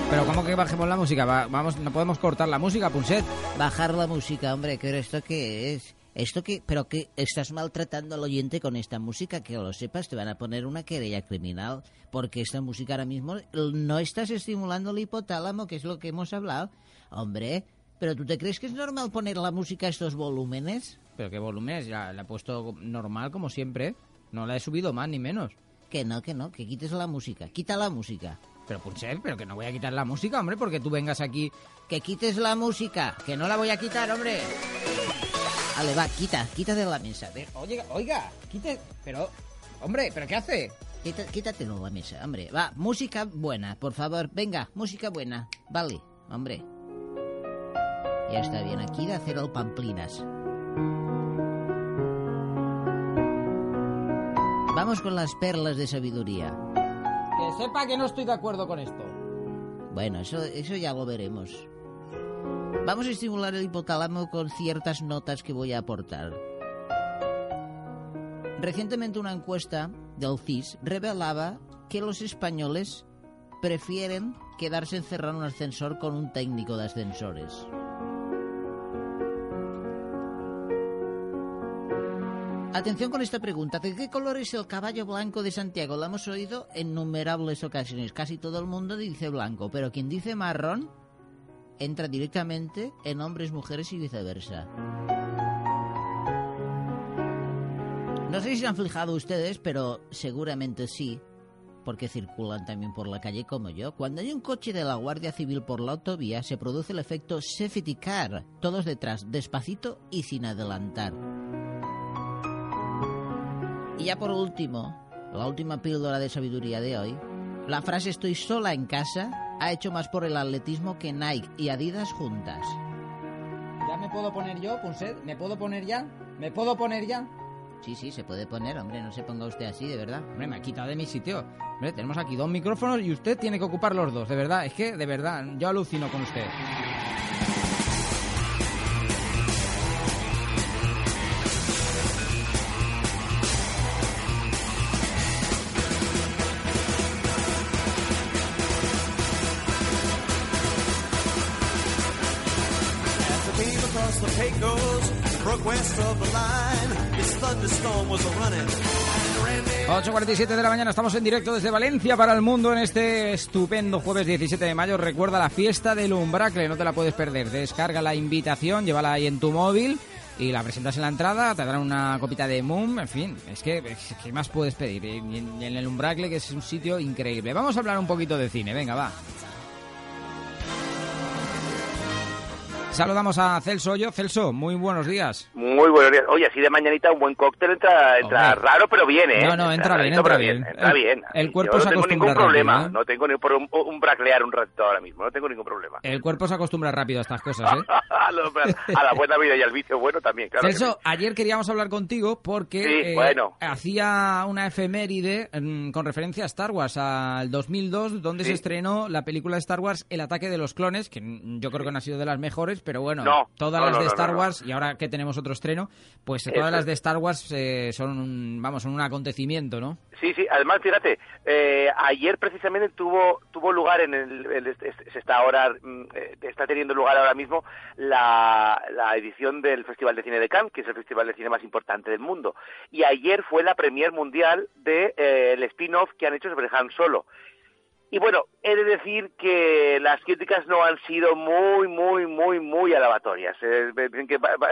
Pero 0.10 0.26
¿cómo 0.26 0.46
que 0.46 0.56
bajemos 0.56 0.88
la 0.88 0.96
música? 0.96 1.26
Va- 1.26 1.48
vamos, 1.48 1.78
no 1.80 1.92
podemos 1.92 2.18
cortar 2.18 2.48
la 2.48 2.58
música, 2.60 2.90
Punset. 2.90 3.26
Bajar 3.58 3.94
la 3.94 4.08
música, 4.08 4.54
hombre, 4.54 4.80
pero 4.82 4.96
¿esto 4.98 5.22
qué 5.22 5.74
es? 5.74 5.94
¿Esto 6.16 6.44
qué? 6.44 6.64
¿Pero 6.66 6.88
que 6.88 7.10
estás 7.18 7.52
maltratando 7.52 8.16
al 8.16 8.22
oyente 8.24 8.62
con 8.62 8.78
esta 8.78 9.00
música? 9.00 9.42
Que 9.44 9.56
lo 9.56 9.74
sepas, 9.74 10.08
te 10.08 10.16
van 10.16 10.30
a 10.30 10.38
poner 10.38 10.66
una 10.66 10.84
querella 10.84 11.26
criminal. 11.26 11.84
Porque 12.10 12.40
esta 12.40 12.62
música 12.62 12.94
ahora 12.94 13.04
mismo 13.06 13.36
no 13.54 14.00
estás 14.00 14.30
estimulando 14.30 14.92
el 14.92 15.00
hipotálamo, 15.00 15.68
que 15.68 15.76
es 15.76 15.84
lo 15.84 16.00
que 16.00 16.08
hemos 16.10 16.32
hablado. 16.32 16.70
Hombre, 17.10 17.66
¿pero 18.00 18.16
tú 18.16 18.26
te 18.26 18.38
crees 18.38 18.62
que 18.62 18.68
es 18.68 18.74
normal 18.74 19.12
poner 19.12 19.36
la 19.36 19.52
música 19.52 19.88
a 19.88 19.90
estos 19.90 20.16
volúmenes? 20.16 21.00
Pero 21.18 21.30
qué 21.30 21.40
volúmenes, 21.40 21.86
ya 21.88 22.14
la 22.14 22.22
he 22.22 22.26
puesto 22.26 22.74
normal 22.80 23.30
como 23.30 23.50
siempre. 23.50 23.94
No 24.32 24.46
la 24.46 24.56
he 24.56 24.60
subido 24.62 24.94
más 24.94 25.10
ni 25.10 25.20
menos. 25.20 25.52
Que 25.92 26.06
no, 26.06 26.22
que 26.22 26.34
no, 26.34 26.52
que 26.52 26.66
quites 26.66 26.94
la 26.94 27.06
música. 27.06 27.50
Quita 27.50 27.76
la 27.76 27.90
música. 27.90 28.40
Pero 28.66 28.80
Punset, 28.80 29.20
pero 29.22 29.36
que 29.36 29.46
no 29.46 29.56
voy 29.56 29.66
a 29.66 29.72
quitar 29.74 29.92
la 29.92 30.06
música, 30.06 30.40
hombre, 30.40 30.56
porque 30.56 30.80
tú 30.80 30.90
vengas 30.90 31.20
aquí. 31.20 31.52
Que 31.90 32.00
quites 32.00 32.38
la 32.38 32.56
música. 32.56 33.18
Que 33.26 33.36
no 33.36 33.46
la 33.46 33.58
voy 33.58 33.70
a 33.70 33.78
quitar, 33.78 34.10
hombre. 34.10 34.40
Vale, 35.76 35.94
va, 35.94 36.08
quita, 36.08 36.48
quita 36.56 36.74
de 36.74 36.86
la 36.86 36.98
mesa. 37.00 37.30
Oiga, 37.56 37.84
oiga, 37.90 38.32
quite. 38.50 38.80
Pero, 39.04 39.30
hombre, 39.82 40.12
¿pero 40.14 40.26
qué 40.28 40.36
hace? 40.38 40.72
Quita, 41.04 41.26
quítatelo 41.26 41.76
de 41.76 41.82
la 41.82 41.90
mesa, 41.90 42.22
hombre. 42.24 42.50
Va, 42.52 42.72
música 42.78 43.26
buena, 43.26 43.76
por 43.76 43.92
favor. 43.92 44.30
Venga, 44.32 44.70
música 44.74 45.10
buena. 45.10 45.50
Vale, 45.70 46.02
hombre. 46.30 46.64
Ya 48.32 48.40
está 48.40 48.62
bien 48.64 48.80
aquí 48.80 49.06
de 49.06 49.16
hacer 49.16 49.38
el 49.38 49.50
pamplinas. 49.50 50.24
Vamos 54.74 55.02
con 55.02 55.16
las 55.16 55.36
perlas 55.36 55.76
de 55.76 55.86
sabiduría. 55.86 56.58
Que 56.74 57.64
sepa 57.64 57.86
que 57.86 57.98
no 57.98 58.06
estoy 58.06 58.24
de 58.24 58.32
acuerdo 58.32 58.68
con 58.68 58.80
esto. 58.80 59.04
Bueno, 59.94 60.22
eso, 60.22 60.42
eso 60.42 60.78
ya 60.78 60.94
lo 60.94 61.06
veremos. 61.06 61.68
Vamos 62.86 63.06
a 63.06 63.10
estimular 63.10 63.54
el 63.54 63.64
hipotálamo 63.64 64.30
con 64.30 64.50
ciertas 64.50 65.02
notas 65.02 65.44
que 65.44 65.52
voy 65.52 65.74
a 65.74 65.80
aportar. 65.80 66.34
Recientemente 68.62 69.20
una 69.20 69.34
encuesta 69.34 69.92
del 70.18 70.40
CIS 70.40 70.78
revelaba 70.82 71.60
que 71.90 72.00
los 72.00 72.22
españoles 72.22 73.06
prefieren 73.62 74.36
quedarse 74.58 74.96
encerrados 74.96 75.36
en 75.36 75.42
un 75.42 75.48
ascensor 75.48 76.00
con 76.00 76.16
un 76.16 76.32
técnico 76.32 76.78
de 76.78 76.86
ascensores. 76.86 77.68
Atención 82.74 83.12
con 83.12 83.22
esta 83.22 83.40
pregunta. 83.40 83.80
¿De 83.80 83.94
qué 83.94 84.10
color 84.10 84.38
es 84.38 84.54
el 84.54 84.66
caballo 84.66 85.06
blanco 85.06 85.44
de 85.44 85.52
Santiago? 85.52 85.98
Lo 85.98 86.06
hemos 86.06 86.30
oído 86.30 86.70
en 86.74 86.92
innumerables 86.92 87.66
ocasiones. 87.66 88.14
Casi 88.14 88.38
todo 88.38 88.60
el 88.60 88.66
mundo 88.66 88.96
dice 88.96 89.28
blanco, 89.28 89.70
pero 89.70 89.92
quien 89.92 90.08
dice 90.08 90.36
marrón 90.36 90.90
entra 91.80 92.08
directamente 92.08 92.94
en 93.04 93.20
hombres, 93.20 93.52
mujeres 93.52 93.92
y 93.92 93.98
viceversa. 93.98 94.70
No 98.32 98.40
sé 98.40 98.52
si 98.52 98.58
se 98.58 98.68
han 98.68 98.78
fijado 98.78 99.16
ustedes, 99.16 99.58
pero 99.58 100.00
seguramente 100.10 100.88
sí, 100.88 101.20
porque 101.84 102.08
circulan 102.08 102.66
también 102.66 102.94
por 102.94 103.06
la 103.10 103.20
calle 103.20 103.44
como 103.44 103.70
yo. 103.70 103.94
Cuando 103.98 104.22
hay 104.22 104.32
un 104.32 104.40
coche 104.40 104.72
de 104.72 104.86
la 104.86 104.96
Guardia 104.96 105.34
Civil 105.34 105.62
por 105.64 105.82
la 105.82 105.92
autovía, 105.92 106.42
se 106.42 106.58
produce 106.58 106.94
el 106.94 107.00
efecto 107.00 107.42
safety 107.42 107.96
car, 107.96 108.46
todos 108.62 108.86
detrás, 108.86 109.30
despacito 109.30 110.00
y 110.10 110.24
sin 110.24 110.46
adelantar. 110.46 111.14
Y 113.98 114.06
ya 114.06 114.16
por 114.18 114.32
último, 114.32 114.96
la 115.34 115.48
última 115.48 115.82
píldora 115.82 116.20
de 116.20 116.30
sabiduría 116.30 116.82
de 116.82 116.98
hoy, 116.98 117.18
la 117.68 117.82
frase 117.82 118.10
estoy 118.10 118.36
sola 118.36 118.74
en 118.74 118.86
casa 118.86 119.32
ha 119.60 119.72
hecho 119.72 119.92
más 119.92 120.10
por 120.10 120.26
el 120.26 120.36
atletismo 120.36 120.98
que 120.98 121.14
Nike 121.14 121.48
y 121.58 121.70
Adidas 121.70 122.12
juntas. 122.14 122.66
¿Ya 123.88 123.98
me 123.98 124.10
puedo 124.10 124.34
poner 124.34 124.60
yo, 124.60 124.82
Punset? 124.82 125.24
¿Me 125.24 125.36
puedo 125.36 125.58
poner 125.58 125.86
ya? 125.86 126.06
¿Me 126.40 126.52
puedo 126.52 126.76
poner 126.76 127.06
ya? 127.06 127.28
Sí, 127.82 127.96
sí, 127.96 128.12
se 128.12 128.24
puede 128.24 128.48
poner, 128.48 128.78
hombre, 128.78 129.02
no 129.02 129.12
se 129.12 129.24
ponga 129.24 129.46
usted 129.46 129.66
así, 129.66 129.88
de 129.88 129.98
verdad. 129.98 130.24
Hombre, 130.32 130.48
me 130.48 130.56
ha 130.56 130.62
quitado 130.62 130.88
de 130.88 130.96
mi 130.96 131.06
sitio. 131.06 131.44
Hombre, 131.76 131.92
tenemos 131.94 132.18
aquí 132.18 132.36
dos 132.36 132.50
micrófonos 132.50 133.02
y 133.02 133.12
usted 133.12 133.38
tiene 133.38 133.58
que 133.58 133.66
ocupar 133.66 133.96
los 133.96 134.14
dos, 134.14 134.30
de 134.30 134.36
verdad. 134.36 134.66
Es 134.66 134.74
que, 134.74 134.96
de 134.96 135.06
verdad, 135.06 135.46
yo 135.58 135.68
alucino 135.68 136.08
con 136.10 136.22
usted. 136.22 136.46
8.47 159.88 160.48
de 160.48 160.64
la 160.64 160.70
mañana, 160.70 160.92
estamos 160.92 161.14
en 161.16 161.24
directo 161.24 161.54
desde 161.54 161.70
Valencia 161.70 162.16
para 162.16 162.34
el 162.34 162.42
mundo 162.42 162.72
en 162.72 162.80
este 162.80 163.34
estupendo 163.34 164.00
jueves 164.00 164.26
17 164.26 164.64
de 164.64 164.74
mayo. 164.74 164.96
Recuerda 164.98 165.38
la 165.38 165.50
fiesta 165.50 165.94
del 165.94 166.14
Umbracle, 166.14 166.70
no 166.70 166.78
te 166.78 166.84
la 166.86 166.94
puedes 166.94 167.14
perder. 167.14 167.50
Descarga 167.50 168.02
la 168.02 168.16
invitación, 168.16 168.86
llévala 168.86 169.14
ahí 169.14 169.28
en 169.28 169.40
tu 169.40 169.52
móvil 169.52 170.00
y 170.40 170.52
la 170.52 170.64
presentas 170.64 170.96
en 170.96 171.02
la 171.02 171.10
entrada, 171.10 171.54
te 171.56 171.66
darán 171.66 171.82
una 171.82 172.18
copita 172.20 172.48
de 172.48 172.64
Moon, 172.64 172.98
en 173.00 173.08
fin, 173.08 173.38
es 173.52 173.62
que 173.62 173.96
¿qué 174.24 174.32
más 174.32 174.50
puedes 174.50 174.76
pedir? 174.76 175.06
En, 175.06 175.62
en 175.62 175.76
el 175.76 175.86
Umbracle, 175.86 176.30
que 176.30 176.38
es 176.38 176.52
un 176.52 176.62
sitio 176.62 177.00
increíble. 177.00 177.54
Vamos 177.54 177.76
a 177.76 177.80
hablar 177.80 178.00
un 178.00 178.08
poquito 178.08 178.38
de 178.38 178.50
cine, 178.50 178.74
venga, 178.74 178.96
va. 178.96 179.12
Saludamos 182.92 183.38
a 183.38 183.60
Celso 183.62 183.94
Hoyo. 183.94 184.12
Celso, 184.12 184.52
muy 184.52 184.76
buenos 184.76 185.08
días. 185.08 185.50
Muy 185.54 185.90
buenos 185.90 186.12
días. 186.12 186.24
Oye, 186.28 186.46
así 186.46 186.60
de 186.60 186.70
mañanita 186.70 187.10
un 187.12 187.20
buen 187.20 187.36
cóctel 187.36 187.72
entra, 187.72 188.20
entra 188.20 188.50
Hombre. 188.54 188.68
raro, 188.70 188.88
pero 188.90 189.08
bien, 189.08 189.32
¿eh? 189.32 189.46
No, 189.46 189.56
no, 189.56 189.72
entra 189.72 189.96
bien, 189.98 190.14
entra 190.14 190.38
bien. 190.38 190.58
Entra 190.68 190.90
El- 190.90 190.94
bien. 190.94 191.24
el 191.34 191.52
cuerpo 191.54 191.78
Yo 191.78 191.80
se 191.80 191.86
no 191.86 191.92
tengo 191.92 192.02
acostumbra 192.04 192.28
ningún 192.34 192.44
problema. 192.44 192.74
rápido, 192.74 192.90
¿eh? 192.90 192.92
No 192.94 193.06
tengo 193.06 193.28
ni 193.30 193.38
por 193.38 193.54
un, 193.54 193.70
un 193.72 194.00
braclear 194.02 194.44
un 194.44 194.52
ratito 194.52 194.84
ahora 194.84 195.00
mismo. 195.00 195.24
No 195.24 195.32
tengo 195.32 195.48
ningún 195.48 195.64
problema. 195.66 196.00
El 196.04 196.22
cuerpo 196.22 196.48
se 196.50 196.54
acostumbra 196.56 196.92
rápido 196.92 197.20
a 197.20 197.22
estas 197.22 197.42
cosas, 197.42 197.72
¿eh? 197.72 197.78
a, 198.10 198.32
la 199.04 199.14
buena 199.16 199.38
vida 199.38 199.56
y 199.56 199.62
al 199.62 199.72
vicio 199.72 199.98
bueno 199.98 200.20
también, 200.20 200.50
claro. 200.50 200.68
Celso, 200.68 201.00
ayer 201.06 201.34
queríamos 201.34 201.70
hablar 201.70 201.88
contigo 201.90 202.42
porque 202.44 202.84
Sí, 202.84 203.10
eh, 203.12 203.16
bueno. 203.16 203.56
hacía 203.62 204.44
una 204.48 204.68
efeméride 204.68 205.50
mm, 205.60 205.92
con 205.92 206.06
referencia 206.06 206.44
a 206.44 206.48
Star 206.48 206.72
Wars, 206.72 206.98
al 206.98 207.50
2002, 207.50 208.22
donde 208.22 208.44
Sí. 208.44 208.50
se 208.50 208.56
estrenó 208.56 209.08
la 209.08 209.24
película 209.24 209.56
de 209.56 209.60
Star 209.60 209.80
Wars 209.80 210.06
El 210.10 210.20
ataque 210.20 210.50
de 210.50 210.58
los 210.58 210.74
clones, 210.74 211.10
que 211.10 211.22
yo 211.22 211.72
creo 211.72 211.86
que 211.86 211.92
no 211.92 211.98
ha 211.98 212.02
sido 212.02 212.18
de 212.18 212.26
las 212.26 212.38
mejores, 212.38 212.81
pero 212.84 213.02
bueno, 213.02 213.24
No, 213.24 213.50
todas 213.58 213.80
no, 213.82 213.88
las 213.88 213.96
no, 213.98 214.02
de 214.04 214.08
Star. 214.08 214.36
Wars, 214.36 214.64
y 214.66 214.72
ahora 214.72 214.96
que 214.98 215.08
tenemos 215.10 215.38
otro 215.38 215.54
estreno, 215.54 215.90
pues 216.26 216.46
Eso 216.48 216.52
todas 216.54 216.72
las 216.72 216.86
de 216.86 216.94
Star 216.94 217.18
Wars 217.18 217.52
eh, 217.52 217.92
son, 217.94 218.18
un, 218.18 218.62
vamos, 218.62 218.84
son 218.84 218.94
un 218.94 219.02
acontecimiento, 219.02 219.80
¿no? 219.80 219.98
Sí, 220.20 220.34
sí, 220.36 220.46
además, 220.52 220.80
fíjate, 220.84 221.18
eh, 221.46 221.90
ayer 221.98 222.38
precisamente 222.38 222.90
tuvo 222.90 223.40
tuvo 223.52 223.72
lugar 223.72 224.02
en 224.02 224.14
el, 224.14 224.46
el- 224.52 224.76
se 225.12 225.18
está 225.20 225.38
ahora 225.38 225.72
mm, 225.82 226.02
eh, 226.14 226.38
está 226.42 226.68
teniendo 226.68 226.94
lugar 226.94 227.18
ahora 227.18 227.34
mismo 227.34 227.64
la, 227.98 228.82
la 228.92 229.16
edición 229.16 229.62
del 229.62 229.84
Festival 229.86 230.16
de 230.16 230.24
Cine 230.24 230.40
de 230.40 230.50
Cannes, 230.50 230.72
que 230.72 230.82
es 230.82 230.88
el 230.88 230.94
festival 230.96 231.28
de 231.28 231.34
cine 231.34 231.50
más 231.50 231.64
importante 231.64 232.12
del 232.12 232.20
mundo. 232.20 232.56
Y 232.92 233.04
ayer 233.04 233.44
fue 233.50 233.64
la 233.64 233.76
premier 233.76 234.12
mundial 234.12 234.68
de 234.76 235.14
eh, 235.18 235.54
el 235.54 235.64
spin-off 235.64 236.10
que 236.20 236.28
han 236.28 236.34
hecho 236.34 236.50
sobre 236.50 236.70
Han 236.72 236.90
Solo. 236.92 237.26
Y 238.12 238.20
bueno, 238.20 238.44
he 238.64 238.76
de 238.76 238.84
decir 238.84 239.32
que 239.38 240.00
las 240.02 240.22
críticas 240.24 240.68
no 240.68 240.84
han 240.84 240.98
sido 241.08 241.36
muy, 241.36 241.88
muy, 241.88 242.28
muy, 242.28 242.60
muy 242.60 242.94
alabatorias. 242.94 243.58
Eh, 243.62 243.92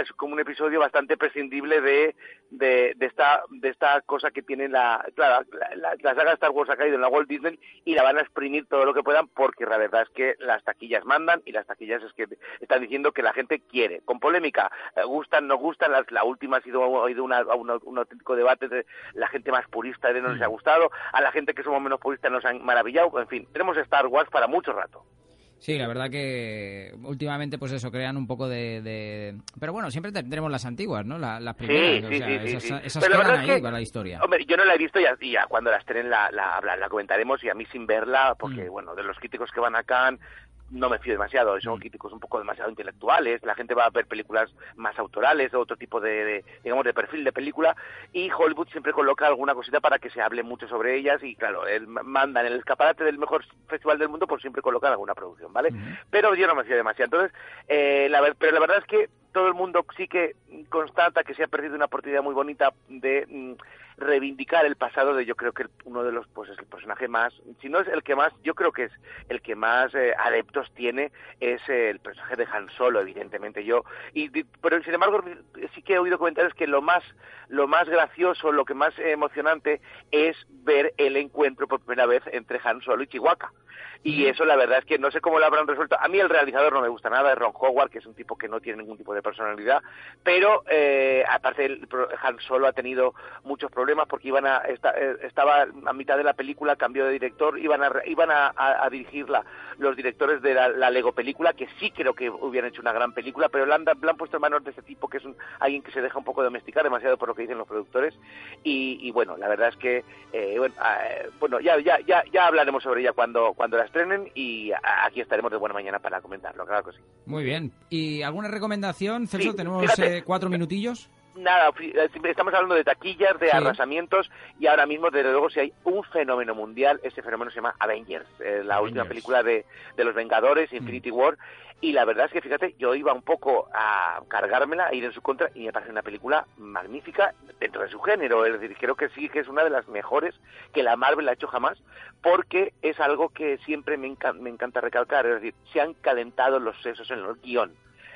es 0.01 0.11
como 0.13 0.33
un 0.33 0.39
episodio 0.39 0.79
bastante 0.79 1.17
prescindible 1.17 1.81
de, 1.81 2.15
de, 2.51 2.93
de 2.95 3.05
esta, 3.07 3.41
de 3.49 3.69
esta 3.69 4.01
cosa 4.01 4.29
que 4.29 4.43
tiene 4.43 4.69
la, 4.69 5.03
claro, 5.15 5.43
la, 5.51 5.75
la- 5.75 5.95
la 5.99 6.15
saga 6.15 6.33
Star 6.33 6.51
Wars 6.51 6.69
ha 6.69 6.77
caído 6.77 6.95
en 6.95 7.01
la 7.01 7.07
Walt 7.07 7.27
Disney 7.27 7.59
y 7.83 7.95
la 7.95 8.03
van 8.03 8.17
a 8.17 8.21
exprimir 8.21 8.67
todo 8.67 8.85
lo 8.85 8.93
que 8.93 9.01
puedan 9.01 9.27
porque 9.27 9.65
la 9.65 9.77
verdad 9.77 10.03
es 10.03 10.09
que 10.09 10.35
las 10.39 10.63
taquillas 10.63 11.03
mandan 11.05 11.41
y 11.45 11.51
las 11.51 11.65
taquillas 11.65 12.03
es 12.03 12.13
que 12.13 12.27
están 12.59 12.81
diciendo 12.81 13.11
que 13.11 13.23
la 13.23 13.33
gente 13.33 13.59
quiere. 13.71 14.01
Con 14.05 14.19
polémica, 14.19 14.71
eh, 14.95 15.03
gustan, 15.03 15.47
no 15.47 15.57
gustan, 15.57 15.91
las- 15.91 16.11
la 16.11 16.23
última 16.23 16.57
ha 16.57 16.61
sido, 16.61 17.03
ha 17.05 17.09
ido 17.09 17.23
una- 17.23 17.41
una- 17.55 17.77
un 17.83 17.97
auténtico 17.97 18.35
debate 18.35 18.67
de 18.67 18.85
la 19.13 19.27
gente 19.29 19.51
más 19.51 19.67
purista 19.67 20.13
de 20.13 20.21
no 20.21 20.29
les 20.29 20.41
ha 20.43 20.47
gustado, 20.47 20.91
a 21.11 21.21
la 21.21 21.31
gente 21.31 21.55
que 21.55 21.63
somos 21.63 21.81
menos 21.81 21.99
puristas 21.99 22.31
nos 22.31 22.45
han 22.45 22.63
maravillado, 22.63 23.19
en 23.19 23.27
fin, 23.27 23.47
tenemos 23.51 23.78
Star 23.81 24.07
Wars 24.07 24.29
para 24.31 24.47
mucho 24.47 24.71
rato. 24.73 25.03
Sí, 25.61 25.77
la 25.77 25.87
verdad 25.89 26.09
que 26.09 26.93
últimamente, 27.03 27.57
pues 27.57 27.73
eso, 27.73 27.91
crean 27.91 28.15
un 28.15 28.27
poco 28.27 28.47
de... 28.47 28.81
de- 28.81 29.35
Pero 29.59 29.73
bueno, 29.73 29.91
siempre 29.91 30.13
tendremos 30.13 30.49
las 30.49 30.63
antiguas, 30.65 31.05
¿no? 31.05 31.17
La- 31.17 31.41
las 31.41 31.53
primeras, 31.57 32.09
sí, 32.09 32.17
sea, 32.17 32.27
sí, 32.39 32.59
sí, 32.61 32.73
esas, 32.81 33.03
Pero 33.03 33.15
quedan 33.15 33.27
verdad 33.27 33.33
es 33.43 33.49
ahí 33.49 33.55
que- 33.57 33.61
para 33.63 33.73
la 33.73 33.81
historia. 33.81 34.21
Hombre, 34.23 34.45
yo 34.45 34.55
no 34.55 34.63
la 34.63 34.75
he 34.75 34.77
visto 34.77 34.99
y 35.01 35.03
ya, 35.03 35.17
ya 35.21 35.47
cuando 35.47 35.69
la 35.69 35.77
estrenen 35.77 36.09
la, 36.09 36.31
la, 36.31 36.55
habla- 36.55 36.77
la 36.77 36.87
comentaremos 36.87 37.43
y 37.43 37.49
a 37.49 37.55
mí 37.55 37.65
sin 37.73 37.85
verla, 37.85 38.35
porque 38.39 38.63
Mm. 38.69 38.71
bueno, 38.71 38.95
de 38.95 39.03
los 39.03 39.17
críticos 39.17 39.51
que 39.51 39.59
van 39.59 39.75
acá, 39.75 40.15
no 40.71 40.89
me 40.89 40.99
fío 40.99 41.13
demasiado, 41.13 41.59
son 41.61 41.79
críticos 41.79 42.13
un 42.13 42.19
poco 42.19 42.39
demasiado 42.39 42.69
intelectuales, 42.69 43.43
la 43.43 43.55
gente 43.55 43.73
va 43.73 43.85
a 43.85 43.89
ver 43.89 44.05
películas 44.05 44.51
más 44.75 44.97
autorales, 44.99 45.53
otro 45.53 45.77
tipo 45.77 45.99
de, 45.99 46.25
de, 46.25 46.45
digamos, 46.63 46.85
de 46.85 46.93
perfil 46.93 47.23
de 47.23 47.31
película, 47.31 47.75
y 48.13 48.29
Hollywood 48.31 48.69
siempre 48.69 48.93
coloca 48.93 49.27
alguna 49.27 49.55
cosita 49.55 49.79
para 49.79 49.99
que 49.99 50.09
se 50.09 50.21
hable 50.21 50.43
mucho 50.43 50.67
sobre 50.67 50.95
ellas, 50.95 51.23
y 51.23 51.35
claro, 51.35 51.67
él 51.67 51.87
manda 51.87 52.41
en 52.41 52.47
el 52.47 52.59
escaparate 52.59 53.03
del 53.03 53.17
mejor 53.17 53.45
festival 53.67 53.97
del 53.97 54.09
mundo, 54.09 54.27
pues 54.27 54.41
siempre 54.41 54.61
colocan 54.61 54.91
alguna 54.91 55.15
producción, 55.15 55.51
¿vale? 55.53 55.73
Pero 56.09 56.35
yo 56.35 56.47
no 56.47 56.55
me 56.55 56.63
fío 56.63 56.75
demasiado. 56.75 57.05
Entonces, 57.05 57.37
eh, 57.67 58.07
la, 58.09 58.21
pero 58.37 58.53
la 58.53 58.59
verdad 58.59 58.77
es 58.77 58.85
que 58.85 59.09
todo 59.31 59.47
el 59.47 59.53
mundo 59.53 59.85
sí 59.95 60.07
que 60.07 60.35
constata 60.69 61.23
que 61.23 61.33
se 61.33 61.43
ha 61.43 61.47
perdido 61.47 61.75
una 61.75 61.85
oportunidad 61.85 62.23
muy 62.23 62.33
bonita 62.33 62.73
de 62.87 63.25
mm, 63.29 63.53
reivindicar 63.99 64.65
el 64.65 64.75
pasado 64.75 65.13
de 65.13 65.25
yo 65.25 65.35
creo 65.35 65.51
que 65.51 65.65
uno 65.85 66.03
de 66.03 66.11
los 66.11 66.27
pues 66.27 66.49
es 66.49 66.59
el 66.59 66.65
personaje 66.65 67.07
más 67.07 67.33
si 67.61 67.69
no 67.69 67.79
es 67.79 67.87
el 67.87 68.03
que 68.03 68.15
más 68.15 68.33
yo 68.43 68.55
creo 68.55 68.71
que 68.71 68.85
es 68.85 68.91
el 69.29 69.41
que 69.41 69.55
más 69.55 69.93
eh, 69.95 70.13
adeptos 70.17 70.71
tiene 70.73 71.11
es 71.39 71.61
eh, 71.69 71.89
el 71.89 71.99
personaje 71.99 72.35
de 72.35 72.47
Han 72.51 72.69
Solo 72.71 73.01
evidentemente 73.01 73.63
yo 73.63 73.83
y 74.13 74.29
pero 74.61 74.81
sin 74.83 74.93
embargo 74.93 75.23
sí 75.73 75.81
que 75.81 75.93
he 75.93 75.99
oído 75.99 76.17
comentarios 76.17 76.53
que 76.53 76.67
lo 76.67 76.81
más 76.81 77.03
lo 77.47 77.67
más 77.67 77.87
gracioso 77.87 78.51
lo 78.51 78.65
que 78.65 78.73
más 78.73 78.97
emocionante 78.99 79.81
es 80.11 80.35
ver 80.49 80.93
el 80.97 81.17
encuentro 81.17 81.67
por 81.67 81.81
primera 81.81 82.05
vez 82.05 82.23
entre 82.31 82.59
Han 82.63 82.81
Solo 82.81 83.03
y 83.03 83.07
Chihuahua 83.07 83.51
y 84.01 84.27
eso 84.27 84.45
la 84.45 84.55
verdad 84.55 84.79
es 84.79 84.85
que 84.85 84.97
no 84.97 85.11
sé 85.11 85.19
cómo 85.19 85.39
lo 85.39 85.45
habrán 85.45 85.67
resuelto. 85.67 85.97
A 85.99 86.07
mí 86.07 86.19
el 86.19 86.29
realizador 86.29 86.71
no 86.71 86.81
me 86.81 86.87
gusta 86.87 87.09
nada, 87.09 87.33
es 87.33 87.37
Ron 87.37 87.51
Howard, 87.53 87.89
que 87.89 87.97
es 87.97 88.05
un 88.05 88.15
tipo 88.15 88.37
que 88.37 88.47
no 88.47 88.61
tiene 88.61 88.81
ningún 88.81 88.97
tipo 88.97 89.13
de 89.13 89.21
personalidad, 89.21 89.81
pero 90.23 90.63
eh, 90.69 91.25
aparte 91.29 91.65
el 91.65 91.87
Han 92.21 92.39
Solo 92.39 92.67
ha 92.67 92.71
tenido 92.71 93.13
muchos 93.43 93.69
problemas 93.69 93.88
porque 94.07 94.27
iban 94.29 94.45
a 94.45 94.57
esta- 94.59 94.91
eh, 94.97 95.17
estaba 95.23 95.63
a 95.85 95.93
mitad 95.93 96.17
de 96.17 96.23
la 96.23 96.33
película, 96.33 96.75
cambió 96.75 97.05
de 97.05 97.11
director, 97.11 97.57
iban 97.59 97.83
a 97.83 97.91
iban 98.05 98.31
a, 98.31 98.47
a- 98.55 98.85
a 98.85 98.89
dirigirla 98.89 99.43
los 99.77 99.95
directores 99.95 100.41
de 100.41 100.53
la, 100.53 100.67
la 100.69 100.89
Lego 100.89 101.13
película, 101.13 101.53
que 101.53 101.67
sí 101.79 101.91
creo 101.91 102.13
que 102.13 102.29
hubieran 102.29 102.69
hecho 102.69 102.81
una 102.81 102.91
gran 102.91 103.13
película, 103.13 103.47
pero 103.49 103.65
le 103.65 103.73
han, 103.73 103.85
le 103.85 104.09
han 104.09 104.17
puesto 104.17 104.37
en 104.37 104.41
manos 104.41 104.63
de 104.63 104.71
este 104.71 104.81
tipo 104.81 105.07
que 105.07 105.17
es 105.17 105.25
un, 105.25 105.35
alguien 105.59 105.81
que 105.81 105.91
se 105.91 106.01
deja 106.01 106.17
un 106.17 106.25
poco 106.25 106.43
domesticar 106.43 106.83
demasiado 106.83 107.17
por 107.17 107.29
lo 107.29 107.35
que 107.35 107.43
dicen 107.43 107.57
los 107.57 107.67
productores 107.67 108.13
y, 108.63 108.99
y 109.01 109.11
bueno, 109.11 109.37
la 109.37 109.47
verdad 109.47 109.69
es 109.69 109.77
que 109.77 110.03
eh, 110.33 110.55
bueno, 110.57 110.75
eh, 111.05 111.29
bueno, 111.39 111.59
ya, 111.61 111.79
ya, 111.79 111.99
ya, 112.05 112.23
ya 112.31 112.47
hablaremos 112.47 112.83
sobre 112.83 113.01
ella 113.01 113.13
cuando, 113.13 113.53
cuando 113.53 113.77
la 113.77 113.85
estrenen 113.85 114.29
y 114.35 114.71
aquí 115.05 115.21
estaremos 115.21 115.49
de 115.51 115.57
buena 115.57 115.73
mañana 115.73 115.99
para 115.99 116.19
comentarlo, 116.21 116.65
claro 116.65 116.83
que 116.83 116.91
sí. 116.91 116.99
Muy 117.25 117.43
bien. 117.43 117.71
¿Y 117.89 118.21
alguna 118.21 118.47
recomendación, 118.49 119.27
Celso? 119.27 119.51
Sí, 119.51 119.57
Tenemos 119.57 119.81
fíjate. 119.81 120.17
eh, 120.17 120.23
cuatro 120.23 120.49
minutillos. 120.49 121.09
Nada, 121.35 121.71
eh, 121.79 122.09
estamos 122.23 122.53
hablando 122.53 122.75
de 122.75 122.83
taquillas, 122.83 123.39
de 123.39 123.49
Sí. 123.49 123.55
arrasamientos 123.55 124.29
y 124.59 124.67
ahora 124.67 124.85
mismo, 124.85 125.09
desde 125.11 125.31
luego, 125.31 125.49
si 125.49 125.59
hay 125.59 125.73
un 125.83 126.03
fenómeno 126.05 126.55
mundial, 126.55 126.99
ese 127.03 127.21
fenómeno 127.21 127.51
se 127.51 127.57
llama 127.57 127.75
Avengers, 127.79 128.27
eh, 128.39 128.61
la 128.65 128.81
última 128.81 129.05
película 129.05 129.43
de, 129.43 129.65
de 129.95 130.03
los 130.03 130.15
Vengadores, 130.15 130.73
Infinity 130.73 131.11
War, 131.11 131.37
y 131.81 131.93
la 131.93 132.03
verdad 132.03 132.25
es 132.25 132.33
que, 132.33 132.41
fíjate, 132.41 132.75
yo 132.77 132.93
iba 132.93 133.13
un 133.13 133.21
poco 133.21 133.69
a 133.73 134.19
cargármela, 134.27 134.87
a 134.87 134.93
ir 134.93 135.05
en 135.05 135.13
su 135.13 135.21
contra, 135.21 135.49
y 135.53 135.65
me 135.65 135.71
parece 135.71 135.91
una 135.91 136.01
película 136.01 136.45
magnífica 136.57 137.33
dentro 137.59 137.83
de 137.83 137.89
su 137.89 138.01
género, 138.01 138.45
es 138.45 138.59
decir, 138.59 138.75
creo 138.77 138.95
que 138.95 139.07
sí 139.09 139.29
que 139.29 139.39
es 139.39 139.47
una 139.47 139.63
de 139.63 139.69
las 139.69 139.87
mejores 139.87 140.35
que 140.73 140.83
la 140.83 140.97
Marvel 140.97 141.29
ha 141.29 141.33
hecho 141.33 141.47
jamás, 141.47 141.77
porque 142.21 142.73
es 142.81 142.99
algo 142.99 143.29
que 143.29 143.59
siempre 143.59 143.97
me, 143.97 144.07
encan- 144.09 144.39
me 144.39 144.49
encanta 144.49 144.81
recalcar, 144.81 145.25
es 145.25 145.35
decir, 145.35 145.53
se 145.71 145.79
han 145.79 145.93
calentado 145.93 146.59
los 146.59 146.75
sesos 146.81 147.09
en 147.11 147.19
el 147.19 147.35
guion. 147.35 147.73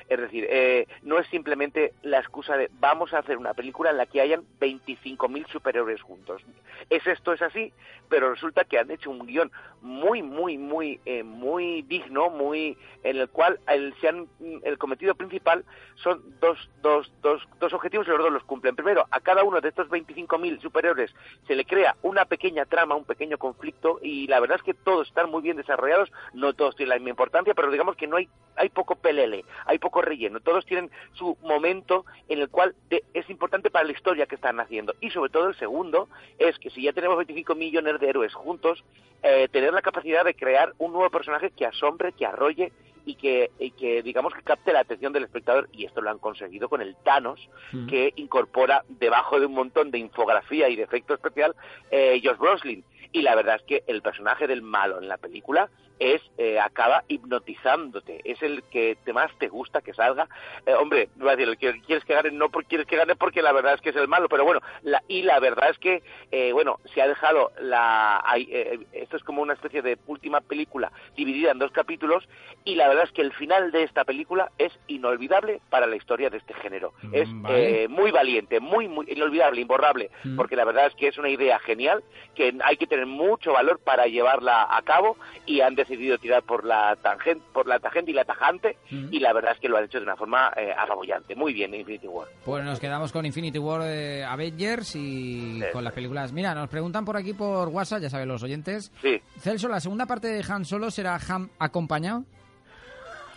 Es 0.08 0.20
decir, 0.20 0.46
eh, 0.48 0.86
no 1.02 1.18
es 1.18 1.26
simplemente 1.28 1.94
la 2.02 2.18
excusa 2.18 2.56
de 2.56 2.70
vamos 2.78 3.12
a 3.14 3.18
hacer 3.18 3.38
una 3.38 3.54
película 3.54 3.90
en 3.90 3.96
la 3.96 4.06
que 4.06 4.20
hayan 4.20 4.44
25.000 4.60 5.46
superhéroes 5.48 6.02
juntos. 6.02 6.42
Es 6.90 7.06
esto, 7.06 7.32
es 7.32 7.42
así, 7.42 7.72
pero 8.08 8.30
resulta 8.30 8.64
que 8.64 8.78
han 8.78 8.90
hecho 8.90 9.10
un 9.10 9.26
guion 9.26 9.50
muy, 9.80 10.22
muy, 10.22 10.58
muy, 10.58 11.00
eh, 11.04 11.22
muy 11.22 11.82
digno, 11.82 12.30
muy 12.30 12.76
en 13.02 13.16
el 13.18 13.28
cual 13.28 13.60
el, 13.68 13.94
se 14.00 14.08
han, 14.08 14.28
el 14.62 14.78
cometido 14.78 15.14
principal 15.14 15.64
son 15.96 16.22
dos, 16.40 16.58
dos, 16.82 17.12
dos, 17.22 17.46
dos 17.60 17.72
objetivos 17.72 18.06
y 18.06 18.10
los 18.10 18.18
dos 18.18 18.32
los 18.32 18.44
cumplen. 18.44 18.76
Primero, 18.76 19.06
a 19.10 19.20
cada 19.20 19.44
uno 19.44 19.60
de 19.60 19.68
estos 19.68 19.88
25.000 19.88 20.60
superhéroes 20.60 21.14
se 21.46 21.54
le 21.54 21.64
crea 21.64 21.96
una 22.02 22.24
pequeña 22.24 22.64
trama, 22.64 22.94
un 22.94 23.04
pequeño 23.04 23.38
conflicto 23.38 23.98
y 24.02 24.26
la 24.26 24.40
verdad 24.40 24.56
es 24.56 24.62
que 24.62 24.74
todos 24.74 25.08
están 25.08 25.30
muy 25.30 25.42
bien 25.42 25.56
desarrollados, 25.56 26.10
no 26.32 26.54
todos 26.54 26.76
tienen 26.76 26.90
la 26.90 26.96
misma 26.96 27.10
importancia, 27.10 27.54
pero 27.54 27.70
digamos 27.70 27.96
que 27.96 28.06
no 28.06 28.16
hay, 28.16 28.28
hay 28.56 28.70
poco 28.70 28.96
pelele, 28.96 29.44
hay 29.66 29.78
poco 29.78 29.93
relleno, 30.02 30.40
todos 30.40 30.64
tienen 30.66 30.90
su 31.14 31.36
momento 31.42 32.04
en 32.28 32.40
el 32.40 32.48
cual 32.48 32.74
de- 32.90 33.04
es 33.14 33.28
importante 33.30 33.70
para 33.70 33.84
la 33.84 33.92
historia 33.92 34.26
que 34.26 34.34
están 34.36 34.58
haciendo. 34.60 34.94
Y 35.00 35.10
sobre 35.10 35.30
todo 35.30 35.48
el 35.48 35.56
segundo 35.56 36.08
es 36.38 36.58
que 36.58 36.70
si 36.70 36.82
ya 36.82 36.92
tenemos 36.92 37.16
25 37.16 37.54
millones 37.54 38.00
de 38.00 38.08
héroes 38.08 38.34
juntos, 38.34 38.84
eh, 39.22 39.48
tener 39.50 39.72
la 39.72 39.82
capacidad 39.82 40.24
de 40.24 40.34
crear 40.34 40.72
un 40.78 40.92
nuevo 40.92 41.10
personaje 41.10 41.50
que 41.50 41.66
asombre, 41.66 42.12
que 42.12 42.26
arrolle 42.26 42.72
y 43.06 43.16
que, 43.16 43.50
y 43.58 43.70
que 43.72 44.02
digamos 44.02 44.32
que 44.32 44.42
capte 44.42 44.72
la 44.72 44.80
atención 44.80 45.12
del 45.12 45.24
espectador 45.24 45.68
y 45.72 45.84
esto 45.84 46.00
lo 46.00 46.08
han 46.10 46.18
conseguido 46.18 46.68
con 46.70 46.80
el 46.80 46.96
Thanos 47.04 47.38
Mm. 47.72 47.86
que 47.86 48.12
incorpora 48.16 48.82
debajo 48.88 49.38
de 49.40 49.46
un 49.46 49.52
montón 49.54 49.90
de 49.90 49.98
infografía 49.98 50.68
y 50.70 50.76
de 50.76 50.84
efecto 50.84 51.12
especial 51.14 51.54
eh, 51.90 52.20
Josh 52.24 52.38
Brolin 52.38 52.82
y 53.14 53.22
la 53.22 53.34
verdad 53.34 53.56
es 53.56 53.62
que 53.62 53.82
el 53.86 54.02
personaje 54.02 54.46
del 54.46 54.60
malo 54.60 54.98
en 55.00 55.08
la 55.08 55.16
película 55.16 55.70
es 56.00 56.20
eh, 56.38 56.58
acaba 56.58 57.04
hipnotizándote 57.06 58.20
es 58.24 58.42
el 58.42 58.64
que 58.64 58.96
te 59.04 59.12
más 59.12 59.30
te 59.38 59.46
gusta 59.48 59.80
que 59.80 59.94
salga 59.94 60.26
Eh, 60.66 60.74
hombre 60.74 61.08
voy 61.16 61.28
a 61.28 61.36
decir 61.36 61.48
el 61.48 61.56
que 61.56 61.80
quieres 61.82 62.04
que 62.04 62.14
gane 62.14 62.32
no 62.32 62.48
porque 62.48 62.68
quieres 62.70 62.86
que 62.88 62.96
gane 62.96 63.14
porque 63.14 63.42
la 63.42 63.52
verdad 63.52 63.74
es 63.74 63.80
que 63.80 63.90
es 63.90 63.96
el 63.96 64.08
malo 64.08 64.28
pero 64.28 64.44
bueno 64.44 64.60
la, 64.82 65.02
y 65.06 65.22
la 65.22 65.38
verdad 65.38 65.70
es 65.70 65.78
que 65.78 66.02
eh, 66.32 66.52
bueno 66.52 66.80
se 66.92 67.00
ha 67.00 67.06
dejado 67.06 67.52
la 67.60 68.20
hay, 68.24 68.48
eh, 68.50 68.80
esto 68.92 69.16
es 69.16 69.22
como 69.22 69.40
una 69.42 69.52
especie 69.54 69.82
de 69.82 69.96
última 70.08 70.40
película 70.40 70.90
dividida 71.16 71.52
en 71.52 71.58
dos 71.60 71.70
capítulos 71.70 72.28
y 72.64 72.74
la 72.74 72.88
verdad 72.88 73.04
es 73.04 73.12
que 73.12 73.22
el 73.22 73.32
final 73.32 73.70
de 73.70 73.84
esta 73.84 74.02
película 74.04 74.50
es 74.58 74.72
inolvidable 74.88 75.60
para 75.70 75.86
la 75.86 75.94
historia 75.96 76.28
de 76.30 76.38
este 76.38 76.54
género 76.54 76.92
es 77.12 77.28
vale. 77.30 77.84
eh, 77.84 77.88
muy 77.88 78.10
valiente 78.10 78.58
muy 78.58 78.88
muy 78.88 79.06
inolvidable 79.08 79.60
imborrable 79.60 80.10
Mm. 80.24 80.36
porque 80.36 80.56
la 80.56 80.64
verdad 80.64 80.86
es 80.86 80.94
que 80.96 81.08
es 81.08 81.18
una 81.18 81.28
idea 81.28 81.58
genial 81.60 82.02
que 82.34 82.52
hay 82.64 82.76
que 82.76 82.86
tener 82.86 83.03
mucho 83.06 83.52
valor 83.52 83.78
para 83.80 84.06
llevarla 84.06 84.66
a 84.70 84.82
cabo 84.82 85.16
y 85.46 85.60
han 85.60 85.74
decidido 85.74 86.18
tirar 86.18 86.42
por 86.42 86.64
la 86.64 86.96
tangente 86.96 87.44
por 87.52 87.66
la 87.66 87.78
tangente 87.78 88.10
y 88.10 88.14
la 88.14 88.24
tajante 88.24 88.76
Mm. 88.90 89.08
y 89.12 89.20
la 89.20 89.32
verdad 89.32 89.52
es 89.52 89.60
que 89.60 89.68
lo 89.68 89.76
han 89.78 89.84
hecho 89.84 89.98
de 89.98 90.04
una 90.04 90.16
forma 90.16 90.52
eh, 90.56 90.72
apabullante 90.76 91.34
muy 91.34 91.52
bien 91.52 91.74
Infinity 91.74 92.06
War 92.06 92.28
Pues 92.44 92.64
nos 92.64 92.78
quedamos 92.80 93.12
con 93.12 93.24
Infinity 93.26 93.58
War 93.58 93.82
de 93.82 94.24
Avengers 94.24 94.94
y 94.96 95.62
con 95.72 95.82
las 95.84 95.92
películas. 95.92 96.32
Mira, 96.32 96.54
nos 96.54 96.68
preguntan 96.68 97.04
por 97.04 97.16
aquí 97.16 97.32
por 97.32 97.68
WhatsApp, 97.68 98.00
ya 98.02 98.10
saben 98.10 98.28
los 98.28 98.42
oyentes. 98.42 98.92
Sí. 99.00 99.20
Celso, 99.40 99.68
¿la 99.68 99.80
segunda 99.80 100.06
parte 100.06 100.28
de 100.28 100.44
Han 100.48 100.64
Solo 100.64 100.90
será 100.90 101.18
Han 101.28 101.50
acompañado? 101.58 102.24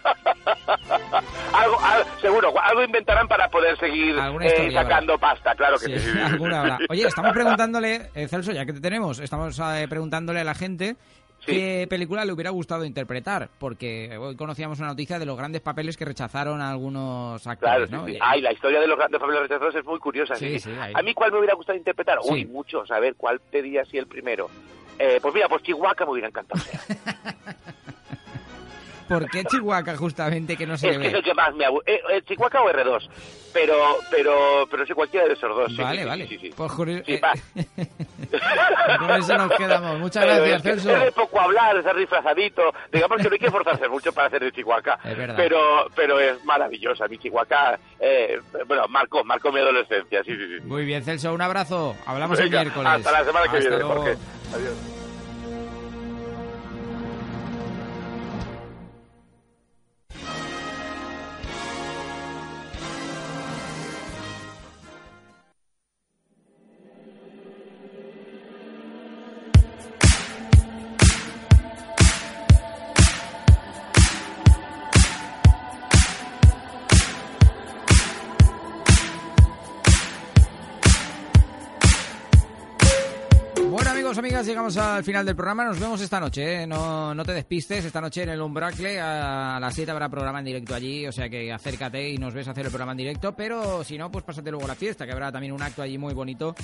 algo, 1.57 1.79
al- 1.79 2.05
seguro 2.21 2.53
algo 2.61 2.83
inventarán 2.83 3.27
para 3.27 3.49
poder 3.49 3.77
seguir 3.77 4.15
eh, 4.41 4.71
sacando 4.71 5.17
pasta 5.17 5.55
claro 5.55 5.77
que 5.79 5.99
sí, 5.99 6.11
Sí, 6.11 6.19
alguna 6.23 6.59
habrá. 6.61 6.79
Oye, 6.89 7.07
estamos 7.07 7.31
preguntándole, 7.33 8.09
eh, 8.15 8.27
Celso, 8.27 8.51
ya 8.51 8.65
que 8.65 8.73
te 8.73 8.79
tenemos, 8.81 9.19
estamos 9.19 9.59
eh, 9.59 9.87
preguntándole 9.89 10.39
a 10.39 10.43
la 10.43 10.53
gente 10.55 10.95
qué 11.45 11.87
película 11.89 12.25
le 12.25 12.33
hubiera 12.33 12.49
gustado 12.49 12.83
interpretar, 12.83 13.47
porque 13.57 14.17
hoy 14.17 14.35
conocíamos 14.35 14.79
una 14.79 14.89
noticia 14.89 15.17
de 15.17 15.25
los 15.25 15.37
grandes 15.37 15.61
papeles 15.61 15.95
que 15.95 16.03
rechazaron 16.03 16.59
a 16.61 16.69
algunos 16.71 17.41
Claro, 17.43 17.57
actores, 17.85 17.89
sí, 17.89 17.95
¿no? 17.95 18.05
sí. 18.05 18.11
Y- 18.13 18.17
Ay, 18.19 18.41
la 18.41 18.51
historia 18.51 18.81
de 18.81 18.87
los 18.87 18.97
grandes 18.97 19.17
familias 19.21 19.43
rechazados 19.43 19.75
es 19.75 19.85
muy 19.85 19.97
curiosa. 19.99 20.33
A 20.93 21.01
mí, 21.01 21.13
¿cuál 21.13 21.31
me 21.31 21.37
hubiera 21.37 21.53
gustado 21.55 21.77
interpretar? 21.77 22.17
Uy, 22.23 22.43
muchos. 22.45 22.91
A 22.91 22.99
ver, 22.99 23.15
¿cuál 23.15 23.39
te 23.49 23.61
diría 23.61 23.85
si 23.85 23.97
el 23.97 24.07
primero? 24.07 24.49
Eh, 24.99 25.19
pues 25.21 25.33
mira, 25.33 25.47
pues 25.47 25.63
Chihuahua 25.63 25.95
me 25.99 26.11
hubiera 26.11 26.27
encantado. 26.27 26.61
¿Por 29.07 29.29
qué 29.29 29.43
Chihuahua 29.45 29.95
justamente 29.95 30.55
que 30.57 30.65
no 30.67 30.77
se 30.77 30.89
es 30.89 30.95
le 30.97 31.01
que 31.01 31.07
es 31.07 31.13
ve? 31.13 31.19
el 31.19 31.23
que 31.25 31.33
más 31.33 31.53
me 31.55 31.65
eh, 31.65 32.01
eh, 32.11 32.21
Chihuahua 32.27 32.61
o 32.61 32.69
R2. 32.71 33.09
Pero, 33.53 33.75
pero, 34.11 34.67
pero 34.69 34.85
sí, 34.85 34.93
cualquiera 34.93 35.25
de 35.25 35.33
esos 35.33 35.49
dos. 35.55 35.71
sí, 35.75 35.81
Vale, 35.81 36.01
sí, 36.01 36.07
vale. 36.07 36.27
sí, 36.27 36.37
sí. 36.39 36.53
Pues 36.55 36.71
Juri- 36.71 37.03
Sí, 37.05 37.13
eh, 37.13 37.21
eso 39.19 39.37
nos 39.37 39.51
quedamos. 39.53 39.99
Muchas 39.99 40.23
Pero 40.25 40.35
gracias, 40.43 40.57
es 40.57 40.61
que 40.63 40.69
Celso. 40.81 40.91
Es 40.97 41.05
de 41.05 41.11
poco 41.13 41.39
hablar, 41.41 41.77
estar 41.77 41.95
disfrazadito. 41.95 42.61
Digamos 42.91 43.17
que 43.17 43.23
no 43.23 43.33
hay 43.33 43.39
que 43.39 43.45
esforzarse 43.47 43.87
mucho 43.89 44.11
para 44.13 44.27
hacer 44.27 44.43
de 44.43 44.51
Chihuahua. 44.51 44.99
Es 45.03 45.17
verdad. 45.17 45.35
Pero, 45.37 45.59
pero 45.95 46.19
es 46.19 46.43
maravillosa. 46.45 47.07
Mi 47.07 47.17
Chihuahua, 47.17 47.79
eh, 47.99 48.39
bueno, 48.67 48.87
marcó, 48.89 49.23
marcó 49.23 49.51
mi 49.51 49.59
adolescencia. 49.59 50.23
Sí, 50.23 50.35
sí, 50.35 50.57
sí. 50.59 50.63
Muy 50.65 50.85
bien, 50.85 51.03
Celso, 51.03 51.33
un 51.33 51.41
abrazo. 51.41 51.95
Hablamos 52.05 52.37
Venga, 52.37 52.59
el 52.61 52.65
miércoles. 52.67 52.91
Hasta 52.93 53.11
la 53.11 53.25
semana 53.25 53.47
que 53.51 53.57
Hasta 53.57 53.69
viene, 53.69 53.77
luego. 53.83 54.01
Jorge. 54.01 54.17
Adiós. 54.53 54.96
Bueno 83.69 83.91
amigos, 83.91 84.17
amigas, 84.17 84.45
llegamos 84.45 84.77
al 84.77 85.03
final 85.03 85.25
del 85.25 85.35
programa. 85.35 85.65
Nos 85.65 85.79
vemos 85.79 85.99
esta 85.99 86.19
noche, 86.21 86.63
¿eh? 86.63 86.67
no, 86.67 87.13
no 87.13 87.25
te 87.25 87.33
despistes. 87.33 87.83
Esta 87.83 87.99
noche 87.99 88.23
en 88.23 88.29
el 88.29 88.41
Umbracle 88.41 88.99
a 88.99 89.59
las 89.59 89.75
7 89.75 89.91
habrá 89.91 90.07
programa 90.07 90.39
en 90.39 90.45
directo 90.45 90.73
allí, 90.73 91.05
o 91.05 91.11
sea 91.11 91.29
que 91.29 91.51
acércate 91.51 92.09
y 92.09 92.17
nos 92.17 92.33
ves 92.33 92.47
hacer 92.47 92.65
el 92.65 92.71
programa 92.71 92.93
en 92.93 92.99
directo. 92.99 93.35
Pero 93.35 93.83
si 93.83 93.97
no, 93.97 94.09
pues 94.09 94.23
pásate 94.23 94.49
luego 94.51 94.65
a 94.65 94.69
la 94.69 94.75
fiesta, 94.75 95.05
que 95.05 95.11
habrá 95.11 95.31
también 95.31 95.51
un 95.51 95.61
acto 95.61 95.81
allí 95.81 95.97
muy 95.97 96.13
bonito. 96.13 96.55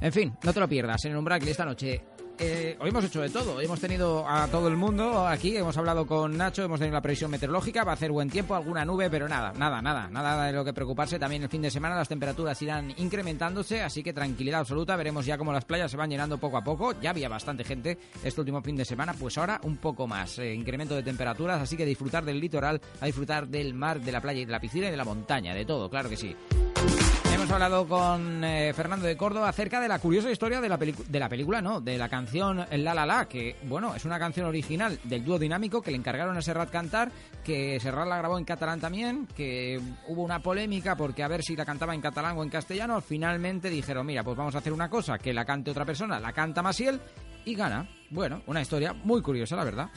En 0.00 0.12
fin, 0.12 0.32
no 0.42 0.52
te 0.52 0.60
lo 0.60 0.68
pierdas 0.68 1.04
en 1.04 1.12
el 1.12 1.18
Umbracle 1.18 1.50
esta 1.50 1.64
noche. 1.64 2.00
Eh, 2.38 2.76
hoy 2.80 2.88
hemos 2.88 3.04
hecho 3.04 3.20
de 3.20 3.30
todo, 3.30 3.60
hemos 3.60 3.78
tenido 3.78 4.28
a 4.28 4.48
todo 4.48 4.66
el 4.66 4.76
mundo 4.76 5.24
aquí, 5.26 5.56
hemos 5.56 5.76
hablado 5.76 6.04
con 6.04 6.36
Nacho, 6.36 6.64
hemos 6.64 6.80
tenido 6.80 6.94
la 6.94 7.00
previsión 7.00 7.30
meteorológica, 7.30 7.84
va 7.84 7.92
a 7.92 7.94
hacer 7.94 8.10
buen 8.10 8.28
tiempo, 8.28 8.56
alguna 8.56 8.84
nube, 8.84 9.08
pero 9.08 9.28
nada, 9.28 9.52
nada, 9.56 9.80
nada, 9.80 10.08
nada 10.10 10.46
de 10.46 10.52
lo 10.52 10.64
que 10.64 10.72
preocuparse. 10.72 11.18
También 11.18 11.44
el 11.44 11.48
fin 11.48 11.62
de 11.62 11.70
semana 11.70 11.94
las 11.94 12.08
temperaturas 12.08 12.60
irán 12.60 12.92
incrementándose, 12.96 13.82
así 13.82 14.02
que 14.02 14.12
tranquilidad 14.12 14.60
absoluta, 14.60 14.96
veremos 14.96 15.24
ya 15.26 15.38
cómo 15.38 15.52
las 15.52 15.64
playas 15.64 15.92
se 15.92 15.96
van 15.96 16.10
llenando 16.10 16.38
poco 16.38 16.56
a 16.56 16.64
poco, 16.64 16.92
ya 17.00 17.10
había 17.10 17.28
bastante 17.28 17.62
gente 17.62 17.98
este 18.24 18.40
último 18.40 18.60
fin 18.62 18.76
de 18.76 18.84
semana, 18.84 19.14
pues 19.14 19.38
ahora 19.38 19.60
un 19.62 19.76
poco 19.76 20.08
más, 20.08 20.38
eh, 20.40 20.52
incremento 20.52 20.96
de 20.96 21.04
temperaturas, 21.04 21.62
así 21.62 21.76
que 21.76 21.86
disfrutar 21.86 22.24
del 22.24 22.40
litoral, 22.40 22.80
a 23.00 23.06
disfrutar 23.06 23.46
del 23.46 23.74
mar, 23.74 24.00
de 24.00 24.10
la 24.10 24.20
playa 24.20 24.40
y 24.40 24.44
de 24.44 24.52
la 24.52 24.60
piscina 24.60 24.88
y 24.88 24.90
de 24.90 24.96
la 24.96 25.04
montaña, 25.04 25.54
de 25.54 25.64
todo, 25.64 25.88
claro 25.88 26.08
que 26.08 26.16
sí. 26.16 26.34
Hemos 27.44 27.52
hablado 27.56 27.86
con 27.86 28.42
eh, 28.42 28.72
Fernando 28.72 29.06
de 29.06 29.18
Córdoba 29.18 29.50
acerca 29.50 29.78
de 29.78 29.86
la 29.86 29.98
curiosa 29.98 30.30
historia 30.30 30.62
de 30.62 30.68
la, 30.70 30.78
de 30.78 31.20
la 31.20 31.28
película, 31.28 31.60
no, 31.60 31.78
de 31.78 31.98
la 31.98 32.08
canción 32.08 32.64
La 32.70 32.94
La 32.94 33.04
La, 33.04 33.26
que, 33.28 33.56
bueno, 33.64 33.94
es 33.94 34.06
una 34.06 34.18
canción 34.18 34.46
original 34.46 34.98
del 35.04 35.22
dúo 35.22 35.38
dinámico 35.38 35.82
que 35.82 35.90
le 35.90 35.98
encargaron 35.98 36.38
a 36.38 36.40
Serrat 36.40 36.70
cantar, 36.70 37.12
que 37.44 37.78
Serrat 37.80 38.08
la 38.08 38.16
grabó 38.16 38.38
en 38.38 38.46
catalán 38.46 38.80
también, 38.80 39.26
que 39.36 39.78
hubo 40.08 40.22
una 40.22 40.38
polémica 40.38 40.96
porque 40.96 41.22
a 41.22 41.28
ver 41.28 41.42
si 41.42 41.54
la 41.54 41.66
cantaba 41.66 41.94
en 41.94 42.00
catalán 42.00 42.38
o 42.38 42.42
en 42.42 42.48
castellano, 42.48 43.02
finalmente 43.02 43.68
dijeron, 43.68 44.06
mira, 44.06 44.24
pues 44.24 44.38
vamos 44.38 44.54
a 44.54 44.58
hacer 44.58 44.72
una 44.72 44.88
cosa, 44.88 45.18
que 45.18 45.34
la 45.34 45.44
cante 45.44 45.70
otra 45.70 45.84
persona, 45.84 46.18
la 46.18 46.32
canta 46.32 46.62
Masiel 46.62 46.98
y 47.44 47.54
gana. 47.54 47.88
Bueno, 48.10 48.42
una 48.46 48.62
historia 48.62 48.92
muy 48.92 49.22
curiosa, 49.22 49.56
la 49.56 49.64
verdad. 49.64 49.90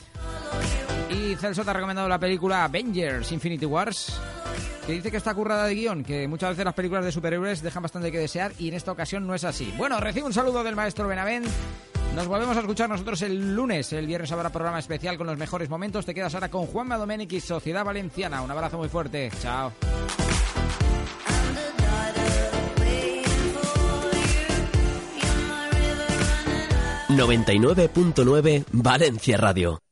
Y 1.09 1.35
Celso 1.35 1.63
te 1.63 1.69
ha 1.69 1.73
recomendado 1.73 2.07
la 2.09 2.19
película 2.19 2.63
Avengers 2.65 3.31
Infinity 3.31 3.65
Wars, 3.65 4.19
que 4.85 4.93
dice 4.93 5.11
que 5.11 5.17
está 5.17 5.33
currada 5.33 5.65
de 5.65 5.75
guion, 5.75 6.03
que 6.03 6.27
muchas 6.27 6.49
veces 6.49 6.65
las 6.65 6.73
películas 6.73 7.05
de 7.05 7.11
superhéroes 7.11 7.61
dejan 7.61 7.83
bastante 7.83 8.11
que 8.11 8.19
desear 8.19 8.51
y 8.57 8.69
en 8.69 8.73
esta 8.73 8.91
ocasión 8.91 9.25
no 9.25 9.35
es 9.35 9.43
así. 9.43 9.73
Bueno, 9.77 9.99
recibo 9.99 10.27
un 10.27 10.33
saludo 10.33 10.63
del 10.63 10.75
maestro 10.75 11.07
Benavent. 11.07 11.47
Nos 12.15 12.27
volvemos 12.27 12.57
a 12.57 12.61
escuchar 12.61 12.89
nosotros 12.89 13.21
el 13.21 13.55
lunes. 13.55 13.93
El 13.93 14.07
viernes 14.07 14.31
habrá 14.31 14.49
programa 14.49 14.79
especial 14.79 15.17
con 15.17 15.27
los 15.27 15.37
mejores 15.37 15.69
momentos. 15.69 16.05
Te 16.05 16.15
quedas 16.15 16.33
ahora 16.33 16.49
con 16.49 16.65
Juanma 16.65 16.97
Domenic 16.97 17.33
y 17.33 17.39
Sociedad 17.39 17.85
Valenciana. 17.85 18.41
Un 18.41 18.49
abrazo 18.49 18.77
muy 18.77 18.89
fuerte. 18.89 19.29
Chao. 19.39 19.71
99.9 27.09 28.65
Valencia 28.71 29.37
Radio. 29.37 29.86